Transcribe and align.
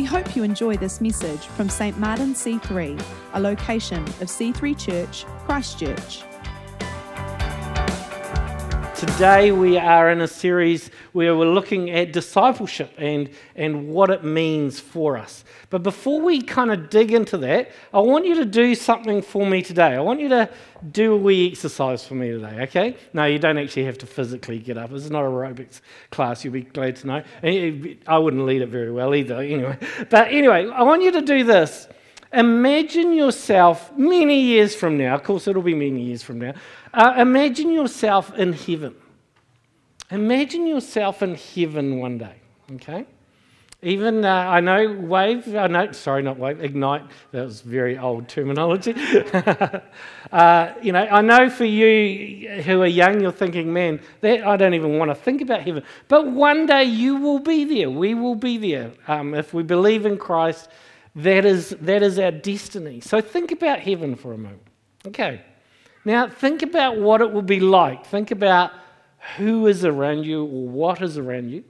We 0.00 0.06
hope 0.06 0.34
you 0.34 0.44
enjoy 0.44 0.78
this 0.78 1.02
message 1.02 1.44
from 1.48 1.68
St. 1.68 1.98
Martin 1.98 2.32
C3, 2.32 2.98
a 3.34 3.38
location 3.38 4.02
of 4.02 4.28
C3 4.28 4.78
Church, 4.78 5.26
Christchurch. 5.44 6.29
Today, 9.00 9.50
we 9.50 9.78
are 9.78 10.10
in 10.10 10.20
a 10.20 10.28
series 10.28 10.90
where 11.12 11.34
we're 11.34 11.46
looking 11.46 11.88
at 11.88 12.12
discipleship 12.12 12.92
and, 12.98 13.30
and 13.56 13.88
what 13.88 14.10
it 14.10 14.24
means 14.24 14.78
for 14.78 15.16
us. 15.16 15.42
But 15.70 15.82
before 15.82 16.20
we 16.20 16.42
kind 16.42 16.70
of 16.70 16.90
dig 16.90 17.10
into 17.14 17.38
that, 17.38 17.70
I 17.94 18.00
want 18.00 18.26
you 18.26 18.34
to 18.34 18.44
do 18.44 18.74
something 18.74 19.22
for 19.22 19.46
me 19.46 19.62
today. 19.62 19.94
I 19.94 20.00
want 20.00 20.20
you 20.20 20.28
to 20.28 20.50
do 20.92 21.14
a 21.14 21.16
wee 21.16 21.50
exercise 21.50 22.06
for 22.06 22.14
me 22.14 22.32
today, 22.32 22.60
okay? 22.64 22.94
No, 23.14 23.24
you 23.24 23.38
don't 23.38 23.56
actually 23.56 23.84
have 23.84 23.96
to 23.96 24.06
physically 24.06 24.58
get 24.58 24.76
up. 24.76 24.92
It's 24.92 25.08
not 25.08 25.24
aerobics 25.24 25.80
class, 26.10 26.44
you'll 26.44 26.52
be 26.52 26.60
glad 26.60 26.96
to 26.96 27.06
know. 27.06 27.22
Eh, 27.42 27.48
eh, 27.48 27.94
I 28.06 28.18
wouldn't 28.18 28.44
lead 28.44 28.60
it 28.60 28.68
very 28.68 28.92
well 28.92 29.14
either, 29.14 29.36
anyway. 29.36 29.78
But 30.10 30.28
anyway, 30.28 30.68
I 30.68 30.82
want 30.82 31.00
you 31.00 31.12
to 31.12 31.22
do 31.22 31.42
this. 31.42 31.88
Imagine 32.32 33.12
yourself 33.12 33.96
many 33.96 34.40
years 34.40 34.76
from 34.76 34.96
now, 34.96 35.16
of 35.16 35.24
course, 35.24 35.48
it'll 35.48 35.62
be 35.62 35.74
many 35.74 36.02
years 36.02 36.22
from 36.22 36.38
now. 36.38 36.52
Uh, 36.92 37.14
imagine 37.18 37.70
yourself 37.70 38.34
in 38.34 38.52
heaven. 38.52 38.94
Imagine 40.10 40.66
yourself 40.66 41.22
in 41.22 41.36
heaven 41.36 41.98
one 41.98 42.18
day, 42.18 42.34
okay? 42.72 43.06
Even, 43.82 44.24
uh, 44.24 44.28
I 44.28 44.60
know, 44.60 44.92
wave, 44.92 45.54
I 45.54 45.66
know, 45.68 45.92
sorry, 45.92 46.22
not 46.22 46.36
wave, 46.36 46.62
ignite, 46.62 47.02
that 47.30 47.44
was 47.44 47.62
very 47.62 47.96
old 47.96 48.28
terminology. 48.28 48.94
uh, 50.32 50.72
you 50.82 50.92
know, 50.92 51.06
I 51.10 51.22
know 51.22 51.48
for 51.48 51.64
you 51.64 52.60
who 52.62 52.82
are 52.82 52.86
young, 52.86 53.20
you're 53.20 53.32
thinking, 53.32 53.72
man, 53.72 54.00
that, 54.20 54.46
I 54.46 54.56
don't 54.56 54.74
even 54.74 54.98
want 54.98 55.12
to 55.12 55.14
think 55.14 55.40
about 55.40 55.62
heaven. 55.62 55.82
But 56.08 56.26
one 56.26 56.66
day 56.66 56.84
you 56.84 57.16
will 57.16 57.38
be 57.38 57.64
there. 57.64 57.88
We 57.88 58.14
will 58.14 58.34
be 58.34 58.58
there. 58.58 58.92
Um, 59.08 59.32
if 59.34 59.54
we 59.54 59.62
believe 59.62 60.04
in 60.04 60.18
Christ, 60.18 60.68
that 61.14 61.46
is, 61.46 61.70
that 61.80 62.02
is 62.02 62.18
our 62.18 62.32
destiny. 62.32 63.00
So 63.00 63.20
think 63.22 63.50
about 63.50 63.78
heaven 63.78 64.14
for 64.14 64.32
a 64.34 64.38
moment. 64.38 64.62
Okay. 65.06 65.42
Now, 66.04 66.28
think 66.28 66.62
about 66.62 66.98
what 66.98 67.20
it 67.20 67.30
will 67.30 67.42
be 67.42 67.60
like. 67.60 68.06
Think 68.06 68.30
about 68.30 68.72
who 69.36 69.66
is 69.66 69.84
around 69.84 70.24
you 70.24 70.44
or 70.44 70.68
what 70.68 71.02
is 71.02 71.18
around 71.18 71.50
you. 71.50 71.64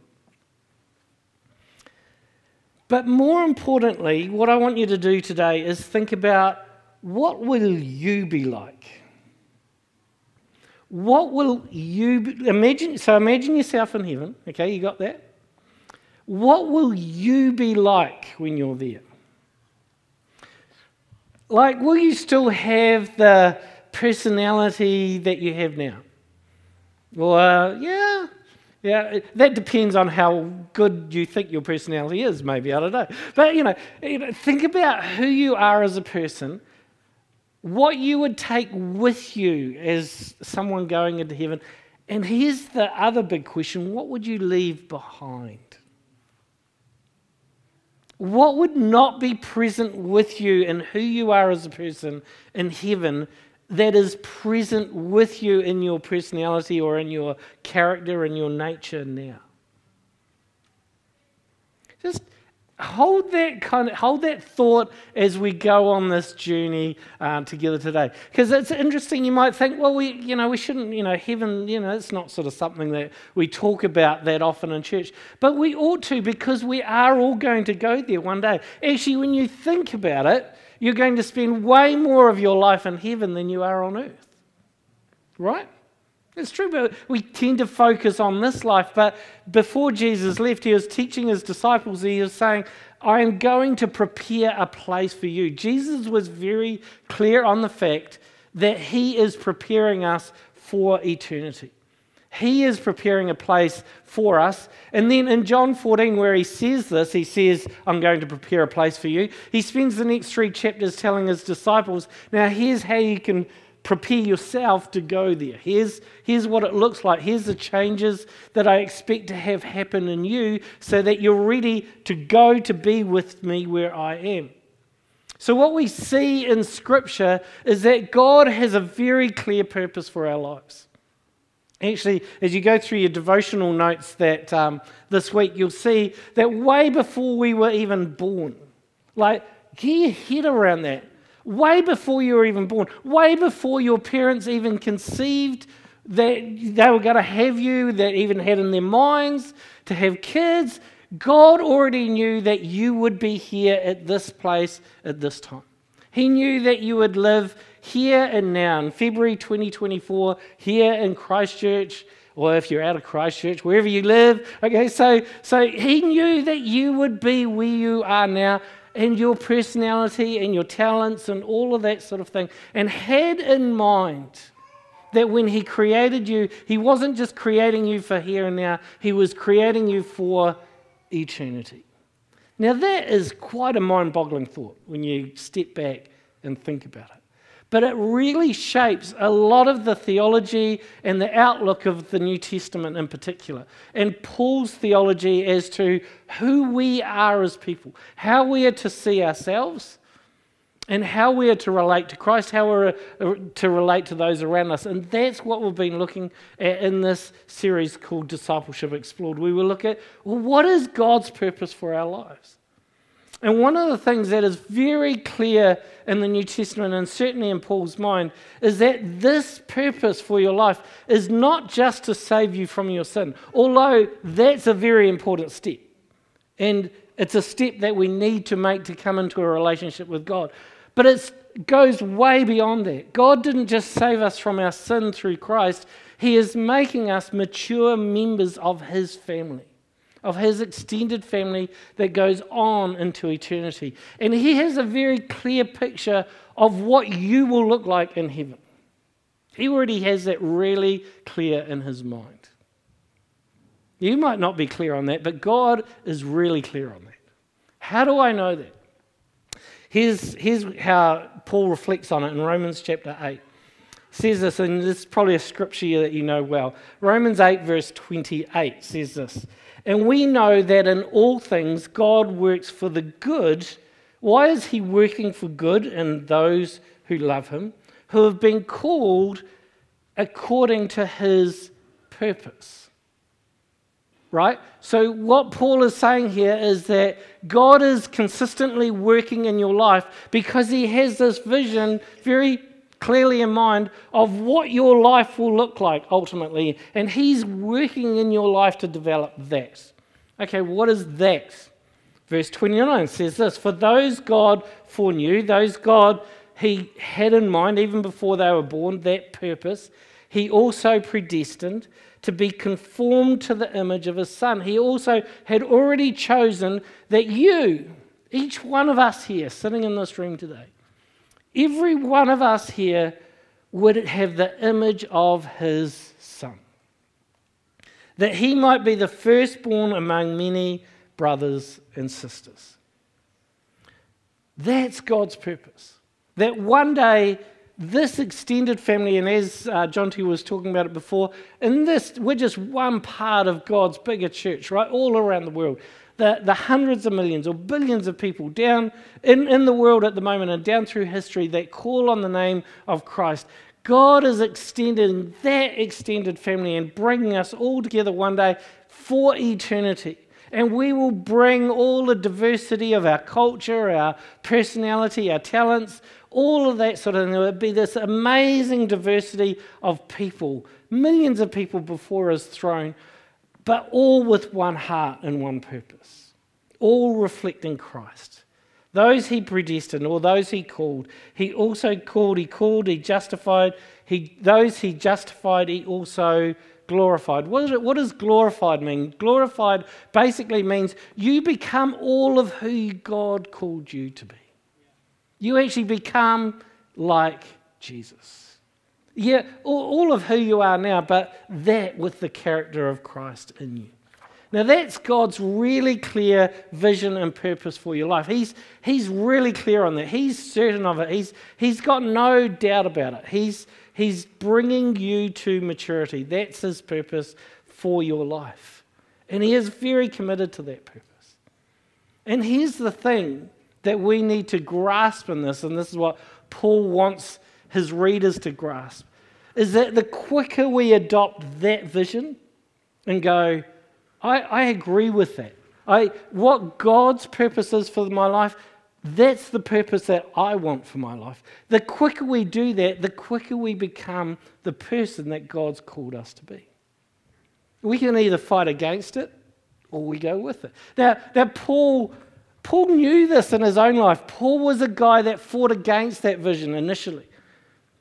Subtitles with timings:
[2.89, 6.59] But more importantly, what I want you to do today is think about
[7.03, 8.85] what will you be like?
[10.89, 12.99] What will you be, imagine?
[12.99, 14.35] So imagine yourself in heaven.
[14.49, 15.23] Okay, you got that?
[16.27, 19.01] What will you be like when you're there?
[21.49, 23.61] Like, will you still have the
[23.93, 25.99] personality that you have now?
[27.15, 28.27] Well, uh, yeah,
[28.83, 33.07] yeah, that depends on how good you think your personality is, maybe, I don't know.
[33.35, 36.63] But, you know, you know, think about who you are as a person,
[37.61, 41.61] what you would take with you as someone going into heaven.
[42.09, 45.59] And here's the other big question what would you leave behind?
[48.17, 52.23] What would not be present with you and who you are as a person
[52.55, 53.29] in heaven
[53.71, 59.05] that is present with you in your personality or in your character and your nature
[59.05, 59.39] now?
[62.03, 62.23] Just
[62.81, 67.79] hold that kind of hold that thought as we go on this journey uh, together
[67.79, 68.11] today.
[68.31, 71.69] Because it's interesting you might think well we you know we shouldn't you know heaven
[71.69, 75.13] you know it's not sort of something that we talk about that often in church.
[75.41, 78.61] But we ought to because we are all going to go there one day.
[78.83, 82.87] Actually when you think about it you're going to spend way more of your life
[82.87, 84.27] in heaven than you are on earth
[85.39, 85.69] right
[86.37, 88.91] it's true, but we tend to focus on this life.
[88.95, 89.17] But
[89.51, 92.65] before Jesus left, he was teaching his disciples, he was saying,
[93.01, 95.51] I am going to prepare a place for you.
[95.51, 98.19] Jesus was very clear on the fact
[98.55, 101.71] that he is preparing us for eternity.
[102.33, 104.69] He is preparing a place for us.
[104.93, 108.63] And then in John 14, where he says this, he says, I'm going to prepare
[108.63, 109.31] a place for you.
[109.51, 113.47] He spends the next three chapters telling his disciples, Now, here's how you can
[113.83, 115.57] prepare yourself to go there.
[115.57, 117.21] Here's, here's what it looks like.
[117.21, 121.89] Here's the changes that I expect to have happen in you so that you're ready
[122.05, 124.51] to go to be with me where I am.
[125.39, 130.27] So, what we see in Scripture is that God has a very clear purpose for
[130.29, 130.87] our lives.
[131.83, 136.53] Actually, as you go through your devotional notes that um, this week, you'll see that
[136.53, 138.55] way before we were even born,
[139.17, 139.43] like,
[139.77, 141.05] get your head around that
[141.45, 145.67] way before you were even born, way before your parents even conceived
[146.07, 149.55] that they were going to have you, that even had in their minds
[149.87, 150.81] to have kids.
[151.19, 155.63] God already knew that you would be here at this place at this time.
[156.13, 162.05] He knew that you would live here and now in February 2024, here in Christchurch,
[162.37, 164.49] or if you're out of Christchurch, wherever you live.
[164.63, 168.61] Okay, so, so he knew that you would be where you are now
[168.95, 173.39] and your personality and your talents and all of that sort of thing, and had
[173.39, 174.41] in mind
[175.13, 179.13] that when He created you, He wasn't just creating you for here and now, He
[179.13, 180.57] was creating you for
[181.13, 181.85] eternity.
[182.59, 186.11] Now, that is quite a mind boggling thought when you step back
[186.43, 187.20] and think about it
[187.71, 192.37] but it really shapes a lot of the theology and the outlook of the New
[192.37, 193.65] Testament in particular,
[193.95, 196.01] and Paul's theology as to
[196.39, 199.99] who we are as people, how we are to see ourselves,
[200.89, 202.89] and how we are to relate to Christ, how we're
[203.21, 204.87] uh, to relate to those around us.
[204.87, 209.39] And that's what we've been looking at in this series called Discipleship Explored.
[209.39, 212.57] We will look at well, what is God's purpose for our lives?
[213.43, 217.49] And one of the things that is very clear in the New Testament, and certainly
[217.49, 222.55] in Paul's mind, is that this purpose for your life is not just to save
[222.55, 225.79] you from your sin, although that's a very important step.
[226.59, 226.91] And
[227.21, 230.51] It's a step that we need to make to come into a relationship with God.
[230.95, 233.13] But it goes way beyond that.
[233.13, 237.95] God didn't just save us from our sin through Christ, He is making us mature
[237.95, 239.65] members of His family,
[240.23, 243.95] of His extended family that goes on into eternity.
[244.19, 246.27] And He has a very clear picture
[246.57, 248.59] of what you will look like in heaven.
[249.55, 252.49] He already has that really clear in His mind.
[253.99, 257.15] You might not be clear on that, but God is really clear on that.
[257.79, 258.75] How do I know that?
[259.91, 263.41] Here's, here's how Paul reflects on it in Romans chapter 8.
[263.91, 266.75] He says this, and this is probably a scripture that you know well.
[267.01, 269.47] Romans 8, verse 28 says this
[269.91, 273.67] And we know that in all things God works for the good.
[274.21, 277.73] Why is he working for good in those who love him,
[278.07, 279.43] who have been called
[280.17, 281.73] according to his
[282.09, 282.89] purpose?
[284.31, 284.61] right?
[284.79, 290.07] So, what Paul is saying here is that God is consistently working in your life
[290.31, 292.59] because he has this vision very
[293.01, 298.31] clearly in mind of what your life will look like ultimately, and he's working in
[298.31, 299.93] your life to develop that.
[300.39, 301.69] Okay, what is that?
[302.29, 306.21] Verse 29 says this For those God foreknew, those God
[306.57, 309.91] he had in mind even before they were born, that purpose,
[310.29, 311.89] he also predestined
[312.23, 314.61] to be conformed to the image of his son.
[314.61, 317.91] He also had already chosen that you,
[318.31, 320.67] each one of us here sitting in this room today,
[321.55, 323.15] every one of us here
[323.73, 326.59] would have the image of his son.
[328.19, 330.85] That he might be the firstborn among many
[331.17, 332.77] brothers and sisters.
[334.57, 335.95] That's God's purpose.
[336.37, 337.39] That one day
[337.81, 341.31] this extended family, and as uh, John T was talking about it before,
[341.63, 344.91] in this, we're just one part of God's bigger church, right?
[344.91, 345.81] All around the world.
[346.21, 350.15] The, the hundreds of millions or billions of people down in, in the world at
[350.15, 353.47] the moment and down through history that call on the name of Christ.
[353.85, 358.57] God is extending that extended family and bringing us all together one day
[358.87, 360.19] for eternity.
[360.53, 366.69] And we will bring all the diversity of our culture, our personality, our talents, all
[366.69, 367.33] of that sort of thing.
[367.33, 372.95] There would be this amazing diversity of people, millions of people before his throne,
[373.71, 376.33] but all with one heart and one purpose,
[376.81, 378.43] all reflecting Christ.
[378.95, 383.75] Those he predestined, or those he called, he also called, he called, he justified,
[384.05, 386.57] he, those he justified, he also
[386.89, 387.47] glorified.
[387.47, 389.15] What, it, what does glorified mean?
[389.19, 394.35] Glorified basically means you become all of who God called you to be.
[395.39, 396.61] You actually become
[396.97, 397.45] like
[397.79, 398.50] Jesus.
[399.15, 403.77] Yeah, all of who you are now, but that with the character of Christ in
[403.77, 403.89] you.
[404.53, 408.27] Now, that's God's really clear vision and purpose for your life.
[408.27, 410.09] He's, he's really clear on that.
[410.09, 411.09] He's certain of it.
[411.09, 413.27] He's, he's got no doubt about it.
[413.29, 416.25] He's, he's bringing you to maturity.
[416.25, 417.37] That's His purpose
[417.67, 418.83] for your life.
[419.29, 421.37] And He is very committed to that purpose.
[422.27, 423.51] And here's the thing
[423.83, 426.19] that we need to grasp in this, and this is what
[426.51, 427.39] Paul wants
[427.71, 429.07] his readers to grasp,
[429.55, 432.37] is that the quicker we adopt that vision
[433.07, 433.63] and go,
[434.23, 435.57] I, I agree with that.
[435.87, 438.57] I, what God's purpose is for my life,
[439.03, 441.43] that's the purpose that I want for my life.
[441.69, 446.35] The quicker we do that, the quicker we become the person that God's called us
[446.35, 446.69] to be.
[447.83, 449.33] We can either fight against it
[449.91, 450.73] or we go with it.
[450.99, 452.15] Now, now Paul
[452.63, 454.27] Paul knew this in his own life.
[454.27, 457.27] Paul was a guy that fought against that vision initially.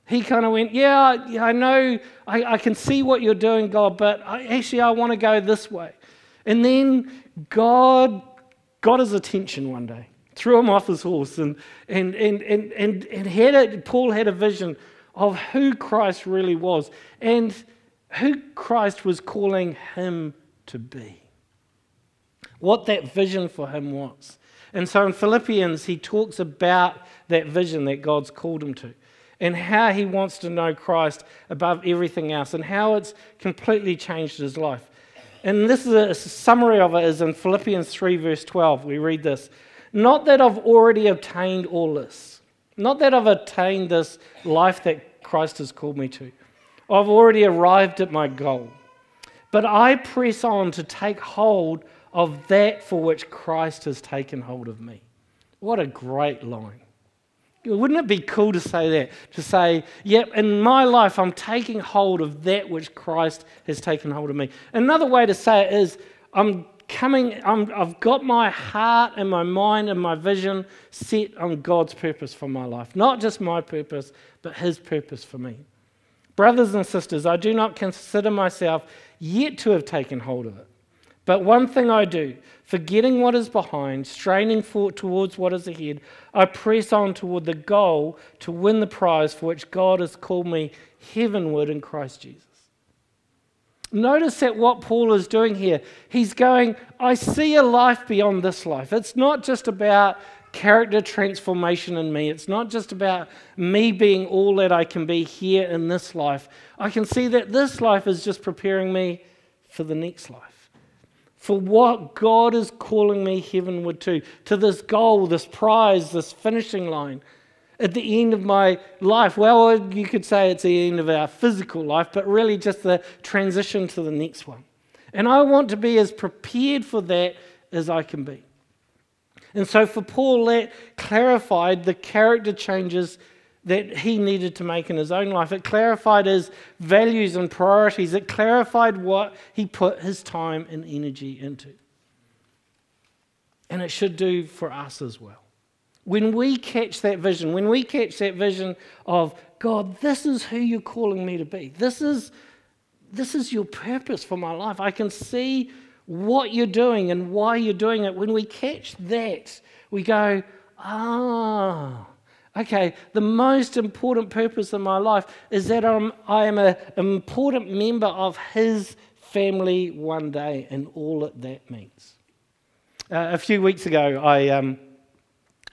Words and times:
He 0.09 0.23
kind 0.23 0.43
of 0.43 0.51
went, 0.51 0.73
Yeah, 0.73 1.23
I 1.39 1.51
know, 1.51 1.99
I, 2.27 2.43
I, 2.43 2.57
can 2.57 2.73
see 2.73 3.03
what 3.03 3.21
you're 3.21 3.35
doing, 3.35 3.69
God, 3.69 3.95
but 3.95 4.25
I, 4.25 4.43
actually, 4.47 4.81
I 4.81 4.89
want 4.89 5.11
to 5.11 5.17
go 5.17 5.39
this 5.39 5.69
way. 5.69 5.93
And 6.47 6.65
then 6.65 7.11
God 7.49 8.23
got 8.81 8.99
his 8.99 9.13
attention 9.13 9.71
one 9.71 9.85
day, 9.85 10.07
threw 10.33 10.57
him 10.57 10.67
off 10.67 10.87
his 10.87 11.03
horse, 11.03 11.37
and, 11.37 11.57
and, 11.87 12.15
and, 12.15 12.41
and, 12.41 12.71
and, 12.71 13.05
and 13.05 13.27
had 13.27 13.53
a, 13.53 13.77
Paul 13.77 14.09
had 14.09 14.27
a 14.27 14.31
vision 14.31 14.77
of 15.13 15.37
who 15.37 15.75
Christ 15.75 16.25
really 16.25 16.55
was 16.55 16.89
and 17.21 17.53
who 18.13 18.41
Christ 18.55 19.05
was 19.05 19.19
calling 19.19 19.77
him 19.93 20.33
to 20.65 20.79
be. 20.79 21.21
What 22.57 22.87
that 22.87 23.13
vision 23.13 23.47
for 23.47 23.69
him 23.69 23.91
was. 23.91 24.39
And 24.73 24.89
so 24.89 25.05
in 25.05 25.13
Philippians, 25.13 25.85
he 25.85 25.97
talks 25.97 26.39
about 26.39 26.95
that 27.27 27.45
vision 27.45 27.85
that 27.85 27.97
God's 27.97 28.31
called 28.31 28.63
him 28.63 28.73
to 28.75 28.95
and 29.39 29.55
how 29.55 29.91
he 29.91 30.05
wants 30.05 30.37
to 30.39 30.49
know 30.49 30.73
Christ 30.75 31.23
above 31.49 31.85
everything 31.85 32.31
else 32.31 32.53
and 32.53 32.63
how 32.63 32.95
it's 32.95 33.13
completely 33.39 33.95
changed 33.95 34.37
his 34.37 34.57
life. 34.57 34.89
And 35.43 35.69
this 35.69 35.85
is 35.85 35.93
a 35.93 36.13
summary 36.13 36.79
of 36.79 36.93
it 36.95 37.05
is 37.05 37.21
in 37.21 37.33
Philippians 37.33 37.89
3, 37.89 38.17
verse 38.17 38.43
12. 38.43 38.83
We 38.83 38.97
read 38.97 39.23
this 39.23 39.49
Not 39.93 40.25
that 40.25 40.41
I've 40.41 40.57
already 40.59 41.07
obtained 41.07 41.65
all 41.67 41.93
this, 41.93 42.41
not 42.75 42.99
that 42.99 43.13
I've 43.13 43.27
attained 43.27 43.89
this 43.89 44.19
life 44.43 44.83
that 44.83 45.23
Christ 45.23 45.59
has 45.59 45.71
called 45.71 45.97
me 45.97 46.07
to. 46.09 46.31
I've 46.89 47.07
already 47.07 47.45
arrived 47.45 48.01
at 48.01 48.11
my 48.11 48.27
goal. 48.27 48.69
But 49.51 49.65
I 49.65 49.95
press 49.95 50.43
on 50.43 50.71
to 50.71 50.83
take 50.83 51.19
hold 51.19 51.83
of 52.13 52.47
that 52.47 52.83
for 52.83 53.01
which 53.01 53.29
Christ 53.29 53.85
has 53.85 54.01
taken 54.01 54.41
hold 54.41 54.67
of 54.67 54.81
me. 54.81 55.01
What 55.59 55.79
a 55.79 55.87
great 55.87 56.43
line. 56.43 56.81
Wouldn't 57.65 57.99
it 57.99 58.07
be 58.07 58.19
cool 58.19 58.53
to 58.53 58.59
say 58.59 58.89
that? 58.89 59.11
To 59.33 59.41
say, 59.41 59.83
yep, 60.03 60.29
in 60.33 60.61
my 60.61 60.85
life, 60.85 61.19
I'm 61.19 61.33
taking 61.33 61.79
hold 61.79 62.21
of 62.21 62.43
that 62.43 62.69
which 62.69 62.95
Christ 62.95 63.45
has 63.67 63.81
taken 63.81 64.11
hold 64.11 64.29
of 64.29 64.35
me. 64.35 64.49
Another 64.73 65.05
way 65.05 65.25
to 65.25 65.33
say 65.33 65.65
it 65.65 65.73
is, 65.73 65.97
I'm 66.33 66.65
coming, 66.87 67.41
I'm, 67.43 67.71
I've 67.75 67.99
got 67.99 68.23
my 68.23 68.49
heart 68.49 69.13
and 69.17 69.29
my 69.29 69.43
mind 69.43 69.89
and 69.89 69.99
my 69.99 70.15
vision 70.15 70.65
set 70.91 71.37
on 71.37 71.61
God's 71.61 71.93
purpose 71.93 72.33
for 72.33 72.47
my 72.47 72.63
life. 72.63 72.95
Not 72.95 73.19
just 73.19 73.41
my 73.41 73.59
purpose, 73.59 74.13
but 74.41 74.55
His 74.55 74.79
purpose 74.79 75.25
for 75.25 75.37
me. 75.37 75.57
Brothers 76.37 76.73
and 76.73 76.85
sisters, 76.85 77.25
I 77.25 77.35
do 77.35 77.53
not 77.53 77.75
consider 77.75 78.31
myself 78.31 78.85
yet 79.19 79.57
to 79.59 79.71
have 79.71 79.83
taken 79.83 80.21
hold 80.21 80.45
of 80.45 80.57
it. 80.57 80.68
But 81.29 81.43
one 81.43 81.67
thing 81.67 81.91
I 81.91 82.05
do, 82.05 82.35
forgetting 82.63 83.21
what 83.21 83.35
is 83.35 83.49
behind, 83.49 84.07
straining 84.07 84.63
forward 84.63 84.95
towards 84.95 85.37
what 85.37 85.53
is 85.53 85.67
ahead, 85.67 86.01
I 86.33 86.45
press 86.45 86.91
on 86.91 87.13
toward 87.13 87.45
the 87.45 87.53
goal 87.53 88.17
to 88.39 88.51
win 88.51 88.79
the 88.79 88.87
prize 88.87 89.31
for 89.31 89.45
which 89.45 89.69
God 89.69 89.99
has 89.99 90.15
called 90.15 90.47
me 90.47 90.71
heavenward 91.13 91.69
in 91.69 91.81
Christ 91.81 92.21
Jesus. 92.21 92.47
Notice 93.91 94.39
that 94.39 94.55
what 94.55 94.81
Paul 94.81 95.13
is 95.13 95.27
doing 95.27 95.53
here, 95.53 95.81
he's 96.09 96.33
going, 96.33 96.75
I 96.99 97.13
see 97.13 97.53
a 97.57 97.61
life 97.61 98.07
beyond 98.07 98.41
this 98.41 98.65
life. 98.65 98.91
It's 98.91 99.15
not 99.15 99.43
just 99.43 99.67
about 99.67 100.17
character 100.51 100.99
transformation 100.99 101.95
in 101.97 102.11
me. 102.11 102.31
It's 102.31 102.47
not 102.47 102.71
just 102.71 102.91
about 102.91 103.29
me 103.55 103.91
being 103.91 104.25
all 104.25 104.55
that 104.55 104.71
I 104.71 104.83
can 104.83 105.05
be 105.05 105.25
here 105.25 105.69
in 105.69 105.89
this 105.89 106.15
life. 106.15 106.49
I 106.79 106.89
can 106.89 107.05
see 107.05 107.27
that 107.27 107.51
this 107.51 107.81
life 107.81 108.07
is 108.07 108.25
just 108.25 108.41
preparing 108.41 108.91
me 108.91 109.21
for 109.69 109.83
the 109.83 109.93
next 109.93 110.31
life, 110.31 110.58
for 111.39 111.57
what 111.57 112.15
God 112.15 112.53
is 112.53 112.71
calling 112.79 113.23
me 113.23 113.39
heavenward 113.39 114.01
to, 114.01 114.21
to 114.45 114.57
this 114.57 114.81
goal, 114.81 115.25
this 115.25 115.45
prize, 115.45 116.11
this 116.11 116.33
finishing 116.33 116.89
line 116.89 117.21
at 117.79 117.93
the 117.93 118.21
end 118.21 118.33
of 118.33 118.43
my 118.43 118.77
life. 118.99 119.37
Well, 119.37 119.93
you 119.93 120.05
could 120.05 120.25
say 120.25 120.51
it's 120.51 120.63
the 120.63 120.87
end 120.89 120.99
of 120.99 121.09
our 121.09 121.27
physical 121.27 121.83
life, 121.83 122.09
but 122.13 122.27
really 122.27 122.57
just 122.57 122.83
the 122.83 123.01
transition 123.23 123.87
to 123.87 124.01
the 124.01 124.11
next 124.11 124.47
one. 124.47 124.65
And 125.13 125.27
I 125.29 125.41
want 125.41 125.69
to 125.69 125.77
be 125.77 125.97
as 125.97 126.11
prepared 126.11 126.83
for 126.85 127.01
that 127.03 127.35
as 127.71 127.89
I 127.89 128.03
can 128.03 128.25
be. 128.25 128.43
And 129.53 129.67
so 129.67 129.85
for 129.85 130.01
Paul, 130.01 130.45
that 130.45 130.71
clarified 130.97 131.85
the 131.85 131.93
character 131.93 132.51
changes 132.51 133.17
that 133.65 133.97
he 133.97 134.17
needed 134.17 134.55
to 134.55 134.63
make 134.63 134.89
in 134.89 134.97
his 134.97 135.11
own 135.11 135.29
life. 135.29 135.51
It 135.51 135.63
clarified 135.63 136.25
his 136.25 136.49
values 136.79 137.35
and 137.35 137.51
priorities. 137.51 138.13
It 138.13 138.27
clarified 138.27 138.97
what 138.97 139.35
he 139.53 139.65
put 139.65 139.99
his 139.99 140.23
time 140.23 140.65
and 140.69 140.85
energy 140.85 141.39
into. 141.39 141.73
And 143.69 143.81
it 143.81 143.91
should 143.91 144.15
do 144.15 144.45
for 144.45 144.71
us 144.71 145.01
as 145.01 145.19
well. 145.19 145.43
When 146.05 146.35
we 146.35 146.57
catch 146.57 147.01
that 147.01 147.19
vision, 147.19 147.53
when 147.53 147.69
we 147.69 147.83
catch 147.83 148.17
that 148.19 148.35
vision 148.35 148.75
of, 149.05 149.39
God, 149.59 149.99
this 149.99 150.25
is 150.25 150.43
who 150.43 150.57
you're 150.57 150.81
calling 150.81 151.25
me 151.25 151.37
to 151.37 151.45
be, 151.45 151.73
this 151.77 152.01
is, 152.01 152.31
this 153.11 153.35
is 153.35 153.53
your 153.53 153.65
purpose 153.65 154.23
for 154.23 154.37
my 154.37 154.51
life, 154.51 154.79
I 154.79 154.89
can 154.89 155.09
see 155.09 155.69
what 156.05 156.53
you're 156.53 156.65
doing 156.65 157.11
and 157.11 157.31
why 157.31 157.57
you're 157.57 157.73
doing 157.73 158.05
it. 158.05 158.15
When 158.15 158.33
we 158.33 158.43
catch 158.43 158.95
that, 158.95 159.61
we 159.91 160.01
go, 160.01 160.41
ah. 160.79 162.07
Okay, 162.57 162.93
the 163.13 163.21
most 163.21 163.77
important 163.77 164.29
purpose 164.29 164.73
of 164.73 164.81
my 164.81 164.97
life 164.97 165.25
is 165.51 165.67
that 165.67 165.85
I'm, 165.85 166.11
I 166.27 166.45
am 166.45 166.57
an 166.57 166.75
important 166.97 167.71
member 167.71 168.07
of 168.07 168.37
His 168.53 168.95
family 169.15 169.91
one 169.91 170.31
day 170.31 170.67
and 170.69 170.87
all 170.95 171.21
that 171.21 171.41
that 171.41 171.69
means. 171.69 172.15
Uh, 173.11 173.29
a 173.31 173.37
few 173.37 173.61
weeks 173.61 173.85
ago, 173.85 174.21
I 174.23 174.49
um, 174.49 174.79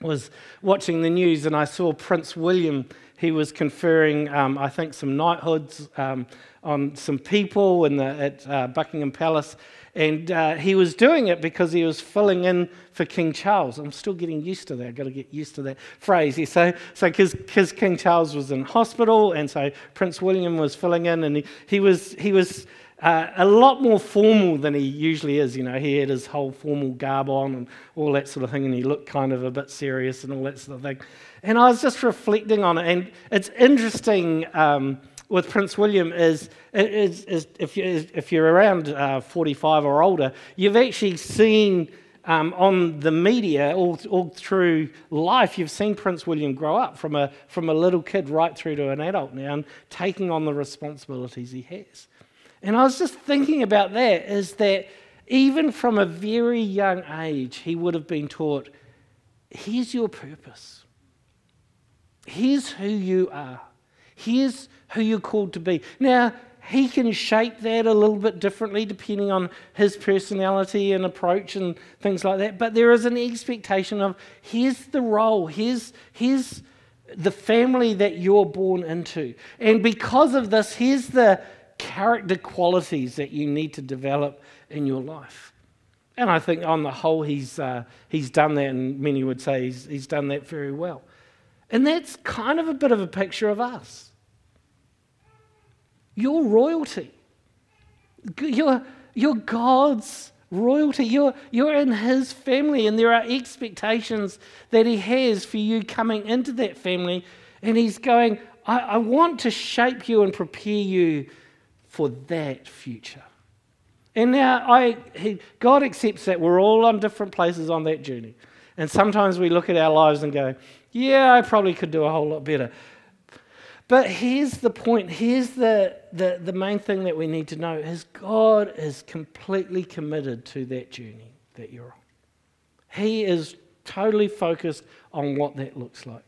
was 0.00 0.30
watching 0.62 1.02
the 1.02 1.10
news 1.10 1.46
and 1.46 1.56
I 1.56 1.64
saw 1.64 1.92
Prince 1.92 2.36
William. 2.36 2.86
He 3.18 3.30
was 3.30 3.52
conferring, 3.52 4.28
um, 4.28 4.58
I 4.58 4.68
think, 4.68 4.92
some 4.92 5.16
knighthoods 5.16 5.88
um, 5.96 6.26
on 6.62 6.94
some 6.94 7.18
people 7.18 7.84
the, 7.96 8.04
at 8.04 8.48
uh, 8.48 8.66
Buckingham 8.68 9.12
Palace. 9.12 9.56
And 9.96 10.30
uh, 10.30 10.56
he 10.56 10.74
was 10.74 10.94
doing 10.94 11.28
it 11.28 11.40
because 11.40 11.72
he 11.72 11.82
was 11.82 12.02
filling 12.02 12.44
in 12.44 12.68
for 12.92 13.06
King 13.06 13.32
Charles. 13.32 13.78
I'm 13.78 13.90
still 13.90 14.12
getting 14.12 14.42
used 14.42 14.68
to 14.68 14.76
that. 14.76 14.88
I've 14.88 14.94
got 14.94 15.04
to 15.04 15.10
get 15.10 15.32
used 15.32 15.54
to 15.54 15.62
that 15.62 15.78
phrase. 16.00 16.36
So, 16.50 16.74
so 16.92 17.08
because 17.08 17.72
King 17.72 17.96
Charles 17.96 18.36
was 18.36 18.50
in 18.50 18.62
hospital, 18.62 19.32
and 19.32 19.50
so 19.50 19.70
Prince 19.94 20.20
William 20.20 20.58
was 20.58 20.74
filling 20.74 21.06
in, 21.06 21.24
and 21.24 21.36
he, 21.36 21.44
he 21.66 21.80
was, 21.80 22.12
he 22.12 22.30
was 22.30 22.66
uh, 23.00 23.28
a 23.36 23.44
lot 23.46 23.82
more 23.82 23.98
formal 23.98 24.58
than 24.58 24.74
he 24.74 24.80
usually 24.80 25.38
is. 25.38 25.56
You 25.56 25.62
know, 25.62 25.78
he 25.78 25.96
had 25.96 26.10
his 26.10 26.26
whole 26.26 26.52
formal 26.52 26.90
garb 26.90 27.30
on 27.30 27.54
and 27.54 27.66
all 27.94 28.12
that 28.12 28.28
sort 28.28 28.44
of 28.44 28.50
thing, 28.50 28.66
and 28.66 28.74
he 28.74 28.82
looked 28.82 29.06
kind 29.06 29.32
of 29.32 29.44
a 29.44 29.50
bit 29.50 29.70
serious 29.70 30.24
and 30.24 30.32
all 30.34 30.42
that 30.42 30.58
sort 30.58 30.76
of 30.76 30.82
thing. 30.82 31.00
And 31.42 31.58
I 31.58 31.70
was 31.70 31.80
just 31.80 32.02
reflecting 32.02 32.62
on 32.62 32.76
it, 32.76 32.86
and 32.86 33.10
it's 33.32 33.48
interesting 33.58 34.44
um, 34.52 34.98
with 35.28 35.48
Prince 35.50 35.76
William 35.76 36.12
is, 36.12 36.50
is, 36.72 37.24
is 37.24 37.46
if, 37.58 37.76
you, 37.76 38.06
if 38.14 38.30
you're 38.32 38.46
around 38.46 38.88
uh, 38.88 39.20
45 39.20 39.84
or 39.84 40.02
older, 40.02 40.32
you've 40.56 40.76
actually 40.76 41.16
seen. 41.16 41.88
Um, 42.28 42.54
on 42.54 42.98
the 42.98 43.12
media 43.12 43.72
all, 43.76 44.00
all 44.10 44.30
through 44.30 44.88
life, 45.10 45.58
you've 45.58 45.70
seen 45.70 45.94
Prince 45.94 46.26
William 46.26 46.54
grow 46.54 46.76
up 46.76 46.98
from 46.98 47.14
a, 47.14 47.30
from 47.46 47.68
a 47.68 47.72
little 47.72 48.02
kid 48.02 48.28
right 48.28 48.58
through 48.58 48.74
to 48.74 48.90
an 48.90 49.00
adult 49.00 49.32
now 49.32 49.54
and 49.54 49.64
taking 49.90 50.28
on 50.28 50.44
the 50.44 50.52
responsibilities 50.52 51.52
he 51.52 51.62
has. 51.62 52.08
And 52.64 52.76
I 52.76 52.82
was 52.82 52.98
just 52.98 53.14
thinking 53.14 53.62
about 53.62 53.92
that 53.92 54.24
is 54.28 54.54
that 54.54 54.88
even 55.28 55.70
from 55.70 55.98
a 55.98 56.04
very 56.04 56.60
young 56.60 57.04
age, 57.04 57.58
he 57.58 57.76
would 57.76 57.94
have 57.94 58.08
been 58.08 58.26
taught 58.26 58.70
here's 59.50 59.94
your 59.94 60.08
purpose, 60.08 60.84
here's 62.26 62.70
who 62.70 62.88
you 62.88 63.28
are, 63.32 63.60
here's 64.16 64.68
who 64.90 65.00
you're 65.00 65.20
called 65.20 65.52
to 65.52 65.60
be. 65.60 65.82
Now, 66.00 66.32
he 66.68 66.88
can 66.88 67.12
shape 67.12 67.60
that 67.60 67.86
a 67.86 67.94
little 67.94 68.16
bit 68.16 68.40
differently 68.40 68.84
depending 68.84 69.30
on 69.30 69.50
his 69.74 69.96
personality 69.96 70.92
and 70.92 71.04
approach 71.04 71.54
and 71.54 71.76
things 72.00 72.24
like 72.24 72.38
that. 72.38 72.58
But 72.58 72.74
there 72.74 72.90
is 72.90 73.04
an 73.04 73.16
expectation 73.16 74.00
of 74.00 74.16
here's 74.42 74.86
the 74.86 75.00
role, 75.00 75.46
here's, 75.46 75.92
here's 76.12 76.64
the 77.14 77.30
family 77.30 77.94
that 77.94 78.18
you're 78.18 78.46
born 78.46 78.82
into. 78.82 79.34
And 79.60 79.80
because 79.80 80.34
of 80.34 80.50
this, 80.50 80.74
here's 80.74 81.06
the 81.06 81.40
character 81.78 82.36
qualities 82.36 83.16
that 83.16 83.30
you 83.30 83.46
need 83.46 83.74
to 83.74 83.82
develop 83.82 84.42
in 84.68 84.86
your 84.86 85.02
life. 85.02 85.52
And 86.16 86.30
I 86.30 86.38
think 86.38 86.64
on 86.64 86.82
the 86.82 86.90
whole, 86.90 87.22
he's, 87.22 87.58
uh, 87.58 87.84
he's 88.08 88.30
done 88.30 88.54
that, 88.54 88.66
and 88.66 88.98
many 88.98 89.22
would 89.22 89.40
say 89.40 89.66
he's, 89.66 89.84
he's 89.84 90.06
done 90.06 90.28
that 90.28 90.46
very 90.46 90.72
well. 90.72 91.02
And 91.70 91.86
that's 91.86 92.16
kind 92.16 92.60
of 92.60 92.68
a 92.68 92.74
bit 92.74 92.92
of 92.92 93.00
a 93.00 93.06
picture 93.06 93.48
of 93.48 93.60
us. 93.60 94.10
You're 96.14 96.44
royalty. 96.44 97.12
You're, 98.40 98.82
you're 99.14 99.34
God's 99.34 100.32
royalty. 100.50 101.04
You're, 101.04 101.34
you're 101.50 101.74
in 101.74 101.92
His 101.92 102.32
family, 102.32 102.86
and 102.86 102.98
there 102.98 103.12
are 103.12 103.22
expectations 103.26 104.38
that 104.70 104.86
He 104.86 104.96
has 104.98 105.44
for 105.44 105.58
you 105.58 105.82
coming 105.82 106.26
into 106.26 106.52
that 106.52 106.78
family. 106.78 107.24
And 107.62 107.76
He's 107.76 107.98
going, 107.98 108.38
I, 108.64 108.78
I 108.78 108.96
want 108.98 109.40
to 109.40 109.50
shape 109.50 110.08
you 110.08 110.22
and 110.22 110.32
prepare 110.32 110.72
you 110.72 111.28
for 111.86 112.08
that 112.28 112.68
future. 112.68 113.22
And 114.14 114.32
now 114.32 114.64
I, 114.66 114.96
he, 115.14 115.40
God 115.60 115.82
accepts 115.82 116.24
that 116.24 116.40
we're 116.40 116.60
all 116.60 116.86
on 116.86 117.00
different 117.00 117.32
places 117.32 117.68
on 117.68 117.84
that 117.84 118.02
journey. 118.02 118.34
And 118.78 118.90
sometimes 118.90 119.38
we 119.38 119.50
look 119.50 119.68
at 119.68 119.76
our 119.76 119.92
lives 119.92 120.22
and 120.22 120.32
go, 120.32 120.54
yeah, 120.96 121.34
I 121.34 121.42
probably 121.42 121.74
could 121.74 121.90
do 121.90 122.04
a 122.04 122.10
whole 122.10 122.28
lot 122.28 122.42
better. 122.42 122.72
But 123.86 124.08
here's 124.08 124.52
the 124.52 124.70
point. 124.70 125.10
Here's 125.10 125.50
the, 125.50 125.96
the, 126.12 126.40
the 126.42 126.52
main 126.52 126.78
thing 126.78 127.04
that 127.04 127.16
we 127.16 127.26
need 127.26 127.48
to 127.48 127.56
know 127.56 127.76
is 127.76 128.04
God 128.14 128.72
is 128.76 129.02
completely 129.02 129.84
committed 129.84 130.44
to 130.46 130.64
that 130.66 130.90
journey 130.90 131.34
that 131.54 131.72
you're 131.72 131.84
on. 131.84 131.92
He 132.88 133.24
is 133.24 133.56
totally 133.84 134.26
focused 134.26 134.84
on 135.12 135.36
what 135.36 135.56
that 135.56 135.76
looks 135.76 136.06
like. 136.06 136.24